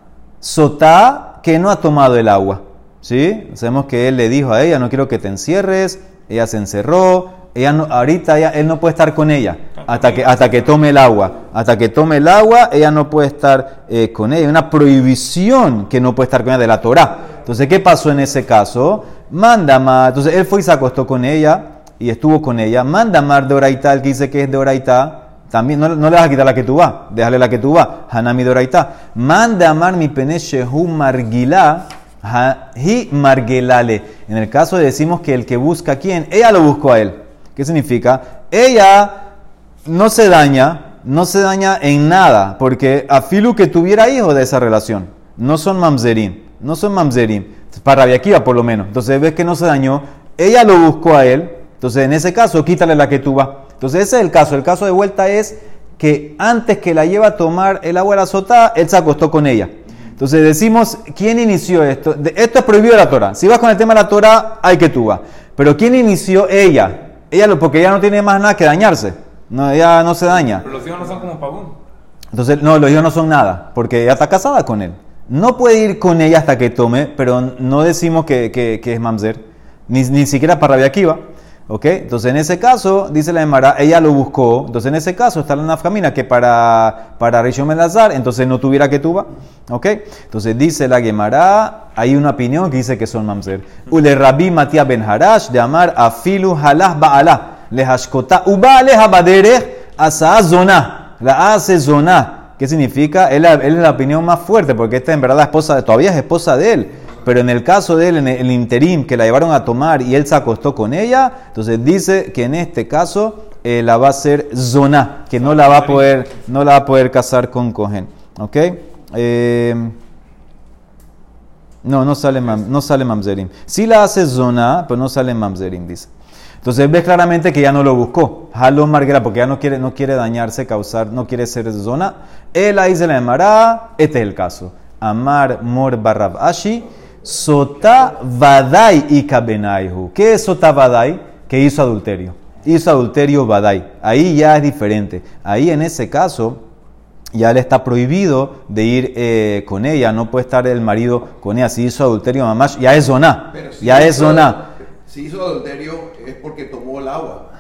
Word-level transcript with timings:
Sotá, 0.41 1.41
que 1.43 1.59
no 1.59 1.71
ha 1.71 1.77
tomado 1.77 2.17
el 2.17 2.29
agua. 2.29 2.63
¿Sí? 3.03 3.51
Sabemos 3.53 3.85
que 3.85 4.09
él 4.09 4.17
le 4.17 4.31
dijo 4.31 4.53
a 4.53 4.63
ella: 4.63 4.79
No 4.79 4.89
quiero 4.89 5.07
que 5.09 5.19
te 5.19 5.29
encierres. 5.29 6.01
Ella 6.31 6.47
se 6.47 6.57
encerró. 6.57 7.43
Ella 7.55 7.75
no, 7.75 7.85
ahorita 7.85 8.39
ella- 8.39 8.49
él 8.51 8.67
no 8.67 8.81
puede 8.81 8.93
estar 8.93 9.13
con 9.15 9.31
ella 9.31 9.59
hasta 9.87 10.15
que, 10.15 10.25
hasta 10.25 10.51
que 10.51 10.63
tome 10.63 10.89
el 10.89 10.97
agua. 10.97 11.33
Hasta 11.53 11.77
que 11.77 11.91
tome 11.91 12.17
el 12.17 12.27
agua, 12.27 12.71
ella 12.73 12.91
no 12.91 13.11
puede 13.11 13.27
estar 13.29 13.85
eh, 13.91 14.11
con 14.11 14.33
ella. 14.33 14.45
Hay 14.45 14.49
una 14.49 14.71
prohibición 14.71 15.87
que 15.87 16.01
no 16.01 16.15
puede 16.15 16.29
estar 16.29 16.43
con 16.43 16.53
ella 16.53 16.59
de 16.59 16.67
la 16.67 16.81
Torah. 16.81 17.19
Entonces, 17.41 17.67
¿qué 17.67 17.79
pasó 17.79 18.11
en 18.11 18.21
ese 18.21 18.47
caso? 18.47 19.05
Manda 19.33 19.79
más. 19.79 20.09
Entonces, 20.09 20.35
él 20.35 20.47
fue 20.47 20.61
y 20.61 20.63
se 20.63 20.73
acostó 20.73 21.07
con 21.07 21.27
ella 21.27 21.63
y 21.99 22.09
estuvo 22.09 22.41
con 22.41 22.59
ella. 22.59 22.85
Manda 22.85 23.21
mar 23.21 23.47
de 23.47 23.55
Oraitá, 23.55 23.93
el 23.93 24.01
que 24.01 24.09
dice 24.09 24.31
que 24.31 24.45
es 24.45 24.51
de 24.51 24.57
Oraitá. 24.57 25.19
También 25.51 25.79
no, 25.81 25.91
no 25.91 26.09
le 26.09 26.17
vas 26.17 26.25
a 26.25 26.31
quitar 26.31 26.47
la 26.47 26.55
que 26.55 26.65
tú 26.65 26.77
vas, 26.77 26.95
déjale 27.11 27.39
la 27.39 27.51
que 27.51 27.59
tú 27.59 27.75
vas. 27.75 27.87
Hanami 28.09 28.45
de 28.45 28.51
Oraitá. 28.51 28.95
Manda 29.17 29.69
amar 29.69 29.95
mi 29.95 30.09
pene 30.09 30.39
shehu 30.39 30.87
margilá. 30.89 31.89
Margelale. 33.11 34.03
En 34.29 34.37
el 34.37 34.49
caso 34.49 34.77
decimos 34.77 35.21
que 35.21 35.35
el 35.35 35.45
que 35.47 35.57
busca 35.57 35.93
a 35.93 35.97
quién, 35.97 36.29
ella 36.31 36.53
lo 36.53 36.63
buscó 36.63 36.93
a 36.93 37.01
él. 37.01 37.15
¿Qué 37.55 37.65
significa? 37.65 38.43
Ella 38.51 39.35
no 39.87 40.09
se 40.09 40.29
daña, 40.29 40.97
no 41.05 41.25
se 41.27 41.41
daña 41.41 41.79
en 41.81 42.09
nada, 42.09 42.57
porque 42.59 43.07
a 43.09 43.23
Filu 43.23 43.55
que 43.55 43.67
tuviera 43.67 44.09
hijos 44.09 44.35
de 44.35 44.43
esa 44.43 44.61
relación, 44.61 45.09
no 45.37 45.59
son 45.59 45.79
mamzerim, 45.79 46.43
no 46.61 46.77
son 46.77 46.95
mamzerim, 46.95 47.47
para 47.83 48.03
Rabbi 48.03 48.15
Akiva 48.15 48.45
por 48.45 48.55
lo 48.55 48.63
menos. 48.63 48.87
Entonces 48.87 49.21
ves 49.21 49.33
que 49.33 49.45
no 49.45 49.57
se 49.57 49.67
dañó, 49.67 50.03
ella 50.39 50.65
lo 50.65 50.79
buscó 50.79 51.17
a 51.17 51.27
él, 51.27 51.51
entonces 51.75 52.05
en 52.05 52.13
ese 52.13 52.33
caso 52.33 52.65
quítale 52.65 52.95
la 52.95 53.09
que 53.09 53.19
tú 53.19 53.35
vas. 53.35 53.49
Entonces 53.73 54.03
ese 54.03 54.17
es 54.17 54.23
el 54.23 54.31
caso, 54.31 54.55
el 54.55 54.63
caso 54.63 54.85
de 54.85 54.93
vuelta 54.93 55.29
es 55.29 55.59
que 55.99 56.35
antes 56.39 56.79
que 56.79 56.95
la 56.95 57.05
lleva 57.05 57.29
a 57.29 57.37
tomar 57.37 57.81
el 57.83 57.97
agua 57.97 58.15
de 58.15 58.23
la 58.23 58.27
sotá, 58.27 58.73
él 58.77 58.89
se 58.89 58.97
acostó 58.97 59.31
con 59.31 59.47
ella. 59.47 59.69
Entonces 60.23 60.45
decimos, 60.45 60.99
¿quién 61.17 61.41
inició 61.41 61.83
esto? 61.83 62.15
Esto 62.37 62.59
es 62.61 62.65
prohibido 62.65 62.93
de 62.93 62.99
la 63.01 63.11
Torah. 63.11 63.35
Si 63.35 63.49
vas 63.49 63.59
con 63.59 63.69
el 63.71 63.77
tema 63.77 63.93
de 63.93 64.03
la 64.03 64.09
Torah, 64.09 64.61
hay 64.63 64.77
que 64.77 64.89
tú 64.89 65.07
vas. 65.07 65.19
Pero 65.57 65.77
¿quién 65.77 65.97
inició 65.97 66.49
ella? 66.49 67.15
Ella, 67.29 67.49
lo- 67.49 67.59
porque 67.59 67.81
ella 67.81 67.91
no 67.91 67.99
tiene 67.99 68.23
más 68.23 68.41
nada 68.41 68.55
que 68.55 68.65
dañarse. 68.65 69.15
No, 69.51 69.69
ella 69.73 70.05
no 70.05 70.15
se 70.15 70.27
daña. 70.27 70.61
Pero 70.63 70.79
los 70.79 70.87
hijos 70.87 71.01
no 71.01 71.07
son 71.09 71.19
como 71.19 71.41
pagún. 71.41 71.73
Entonces, 72.31 72.63
no, 72.63 72.79
los 72.79 72.89
hijos 72.89 73.03
no 73.03 73.11
son 73.11 73.29
nada, 73.29 73.73
porque 73.75 74.05
ella 74.05 74.13
está 74.13 74.29
casada 74.29 74.65
con 74.65 74.81
él. 74.83 74.93
No 75.29 75.57
puede 75.57 75.79
ir 75.79 75.99
con 75.99 76.21
ella 76.21 76.39
hasta 76.39 76.57
que 76.57 76.71
tome, 76.71 77.07
pero 77.17 77.41
no 77.59 77.83
decimos 77.83 78.25
que, 78.25 78.53
que- 78.53 78.79
que 78.81 78.93
es 78.93 79.01
mamzer, 79.01 79.41
ni, 79.89 80.05
ni 80.05 80.27
siquiera 80.27 80.61
para 80.61 80.75
Rabia 80.75 80.87
Akiva. 80.87 81.19
¿Ok? 81.69 81.85
Entonces, 81.87 82.31
en 82.31 82.37
ese 82.37 82.59
caso, 82.59 83.09
dice 83.11 83.33
la 83.33 83.43
Emara, 83.43 83.77
ella 83.79 84.01
lo 84.01 84.13
buscó. 84.13 84.65
Entonces, 84.67 84.89
en 84.89 84.97
ese 84.97 85.15
caso, 85.15 85.41
está 85.41 85.55
la 85.55 85.63
nafkamina 85.63 86.13
que 86.13 86.25
para, 86.25 87.15
para 87.19 87.41
Rishon 87.41 87.71
entonces 88.13 88.47
no 88.47 88.59
tuviera 88.59 88.91
que 88.91 88.99
tuba. 88.99 89.27
¿Ok? 89.71 89.87
Entonces, 90.25 90.59
dice 90.59 90.89
la 90.89 91.01
Gemara, 91.01 91.85
hay 91.95 92.17
una 92.17 92.31
opinión 92.31 92.71
que 92.71 92.79
dice 92.79 92.99
que 92.99 93.07
son 93.07 93.27
mamzer. 93.27 93.63
Ule 93.91 94.15
Rabbi 94.15 94.51
Matías 94.51 94.87
Ben 94.87 95.03
Harash, 95.03 95.51
de 95.51 95.61
Amar 95.61 95.95
Afilu 95.97 96.57
Halah 96.57 96.95
Ba'ala, 96.95 97.43
le 97.71 97.85
Hashkota, 97.87 98.43
Ubale 98.47 98.95
Habaderech, 98.95 99.95
Asa 99.97 100.43
Zona, 100.43 101.17
la 101.21 101.55
hace 101.55 101.79
Zona. 101.79 102.39
¿Qué 102.59 102.67
significa? 102.67 103.29
Él, 103.29 103.45
él 103.45 103.77
es 103.77 103.83
la 103.83 103.91
opinión 103.91 104.25
más 104.25 104.41
fuerte, 104.41 104.75
porque 104.75 104.97
esta 104.97 105.13
en 105.13 105.21
verdad 105.21 105.37
la 105.37 105.43
esposa, 105.45 105.83
todavía 105.85 106.11
es 106.11 106.17
esposa 106.17 106.57
de 106.57 106.73
él. 106.73 106.93
Pero 107.25 107.41
en 107.41 107.51
el 107.51 107.63
caso 107.65 107.97
de 107.97 108.09
él, 108.09 108.17
en 108.19 108.29
el, 108.29 108.51
interim, 108.51 109.07
que 109.07 109.17
la 109.17 109.25
llevaron 109.25 109.53
a 109.53 109.65
tomar 109.65 110.03
y 110.03 110.15
él 110.15 110.27
se 110.27 110.35
acostó 110.35 110.75
con 110.75 110.93
ella, 110.95 111.33
entonces 111.49 111.85
dice 111.85 112.33
que 112.33 112.45
en 112.45 112.55
este 112.55 112.89
caso 112.89 113.47
eh, 113.65 113.83
la 113.85 113.97
va 113.97 114.09
a 114.09 114.11
hacer 114.11 114.49
zona, 114.55 115.25
que 115.31 115.39
no 115.41 115.55
la 115.55 115.69
va 115.69 115.79
a 115.79 115.87
poder, 115.87 116.29
no 116.49 116.65
la 116.65 116.73
va 116.73 116.77
a 116.79 116.85
poder 116.85 117.11
casar 117.11 117.51
con 117.51 117.73
Cohen. 117.73 118.07
¿Ok? 118.39 118.57
Eh, 119.15 119.75
no, 121.85 122.05
no 122.05 122.15
sale, 122.15 122.41
mam- 122.41 122.67
no 122.67 122.81
sale 122.81 123.05
mamzerim. 123.05 123.49
Sí 123.67 123.87
la 123.87 124.05
hace 124.05 124.27
zona, 124.27 124.85
pero 124.87 124.99
no 124.99 125.09
sale 125.09 125.35
mamzerim, 125.35 125.87
dice. 125.87 126.09
Entonces 126.57 126.89
ves 126.89 127.03
claramente 127.03 127.53
que 127.53 127.61
ya 127.61 127.73
no 127.73 127.83
lo 127.83 127.97
buscó. 127.97 128.49
Halo 128.53 128.87
Marguera, 128.87 129.21
porque 129.23 129.39
ya 129.41 129.47
no 129.49 129.59
quiere, 129.59 129.79
no 129.79 129.95
quiere 129.95 130.15
dañarse, 130.15 130.65
causar, 130.65 131.09
no 131.09 131.27
quiere 131.27 131.47
ser 131.49 131.73
zona. 131.73 132.15
Él 132.55 132.79
ahí 132.79 132.95
se 132.95 133.07
la 133.09 133.15
llamará. 133.15 133.91
Este 133.99 134.21
es 134.21 134.23
el 134.29 134.35
caso. 134.35 134.73
Amar 135.01 135.65
Mor 135.65 135.97
Barrab 136.01 136.37
Sota 137.23 138.19
Vadai 138.23 139.07
y 139.11 139.23
Kabenaihu. 139.25 140.13
¿Qué 140.13 140.35
es 140.35 140.45
Sota 140.45 140.73
Vadai? 140.73 141.21
Que 141.49 141.61
hizo 141.61 141.83
adulterio. 141.83 142.35
Hizo 142.65 142.91
adulterio 142.91 143.47
Vadai. 143.47 143.93
Ahí 144.03 144.37
ya 144.37 144.57
es 144.57 144.63
diferente. 144.63 145.23
Ahí 145.45 145.71
en 145.71 145.83
ese 145.83 146.09
caso, 146.11 146.59
ya 147.33 147.53
le 147.53 147.61
está 147.61 147.85
prohibido 147.85 148.57
de 148.69 148.85
ir 148.85 149.13
eh, 149.17 149.65
con 149.67 149.87
ella, 149.87 150.13
no 150.13 150.31
puede 150.31 150.45
estar 150.45 150.67
el 150.67 150.81
marido 150.81 151.29
con 151.41 151.59
ella. 151.59 151.69
Si 151.69 151.85
hizo 151.85 152.05
adulterio, 152.05 152.45
mamá, 152.45 152.67
ya 152.79 152.95
es 152.97 153.05
zona. 153.07 153.51
Pero 153.53 153.73
si 153.73 153.85
Ya 153.87 154.01
es 154.03 154.17
hizo- 154.17 154.27
zona. 154.27 154.69
Si 155.07 155.27
hizo 155.27 155.43
adulterio 155.43 155.93
es 156.27 156.35
porque 156.37 156.65
tomó 156.65 156.99
el 157.01 157.09
agua. 157.09 157.51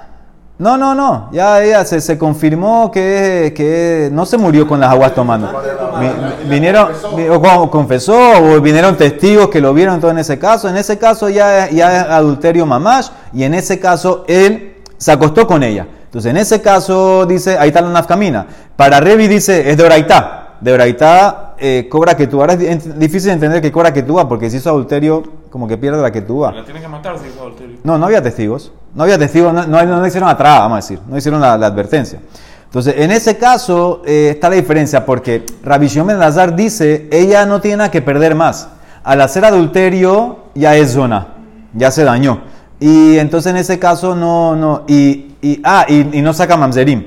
No, 0.62 0.76
no, 0.76 0.94
no. 0.94 1.28
Ya 1.32 1.60
ella 1.60 1.84
se, 1.84 2.00
se 2.00 2.16
confirmó 2.16 2.88
que, 2.92 3.52
que 3.56 4.10
no 4.12 4.24
se 4.24 4.38
murió 4.38 4.64
con 4.68 4.78
las 4.78 4.90
aguas 4.92 5.12
tomando. 5.12 5.48
Vi- 5.98 6.48
vinieron, 6.48 6.88
vi- 7.16 7.28
o 7.28 7.40
con- 7.42 7.68
confesó, 7.68 8.16
o 8.40 8.60
vinieron 8.60 8.96
testigos 8.96 9.48
que 9.48 9.60
lo 9.60 9.74
vieron 9.74 10.00
todo 10.00 10.12
en 10.12 10.18
ese 10.18 10.38
caso. 10.38 10.68
En 10.68 10.76
ese 10.76 10.98
caso 10.98 11.28
ya, 11.28 11.68
ya 11.68 11.96
es 11.96 12.02
adulterio 12.10 12.64
mamash, 12.64 13.08
y 13.32 13.42
en 13.42 13.54
ese 13.54 13.80
caso 13.80 14.24
él 14.28 14.76
se 14.96 15.10
acostó 15.10 15.48
con 15.48 15.64
ella. 15.64 15.84
Entonces, 16.04 16.30
en 16.30 16.36
ese 16.36 16.62
caso 16.62 17.26
dice, 17.26 17.58
ahí 17.58 17.68
está 17.70 17.80
la 17.80 17.88
nafkamina. 17.88 18.46
Para 18.76 19.00
Revi 19.00 19.26
dice, 19.26 19.68
es 19.68 19.76
de 19.76 19.82
Oraitá. 19.82 20.58
De 20.60 20.72
Oraitá 20.72 21.54
eh, 21.58 21.88
cobra 21.90 22.14
que 22.16 22.28
tú. 22.28 22.40
Ahora 22.40 22.52
es 22.54 22.98
difícil 23.00 23.30
entender 23.32 23.60
que 23.60 23.72
cobra 23.72 23.92
que 23.92 24.04
tú, 24.04 24.16
porque 24.28 24.48
si 24.48 24.58
hizo 24.58 24.70
adulterio, 24.70 25.24
como 25.52 25.68
que 25.68 25.76
pierde 25.76 26.00
la 26.00 26.10
que 26.10 26.22
tú. 26.22 26.40
La 26.40 26.64
tienen 26.64 26.82
que 26.82 26.88
matar 26.88 27.18
si 27.18 27.26
adulterio. 27.38 27.76
No, 27.84 27.98
no 27.98 28.06
había 28.06 28.22
testigos. 28.22 28.72
No 28.94 29.02
había 29.02 29.18
testigos, 29.18 29.52
no, 29.52 29.66
no, 29.66 29.84
no 29.84 30.06
hicieron 30.06 30.30
atrás, 30.30 30.60
vamos 30.60 30.72
a 30.72 30.76
decir. 30.76 30.98
No 31.06 31.18
hicieron 31.18 31.42
la, 31.42 31.58
la 31.58 31.66
advertencia. 31.66 32.20
Entonces, 32.64 32.94
en 32.96 33.10
ese 33.10 33.36
caso 33.36 34.00
eh, 34.06 34.30
está 34.30 34.48
la 34.48 34.56
diferencia, 34.56 35.04
porque 35.04 35.44
Rabbi 35.62 35.88
Shimon 35.88 36.08
ben 36.08 36.18
Lazar 36.18 36.56
dice, 36.56 37.06
ella 37.12 37.44
no 37.44 37.60
tiene 37.60 37.76
nada 37.76 37.90
que 37.90 38.00
perder 38.00 38.34
más. 38.34 38.66
Al 39.04 39.20
hacer 39.20 39.44
adulterio, 39.44 40.38
ya 40.54 40.74
es 40.74 40.92
zona, 40.92 41.34
ya 41.74 41.90
se 41.90 42.02
dañó. 42.02 42.40
Y 42.80 43.18
entonces 43.18 43.50
en 43.50 43.58
ese 43.58 43.78
caso 43.78 44.16
no, 44.16 44.56
no, 44.56 44.84
y, 44.88 45.34
y, 45.42 45.60
ah, 45.64 45.84
y, 45.86 46.18
y 46.18 46.22
no 46.22 46.32
saca 46.32 46.56
mamzerim, 46.56 47.04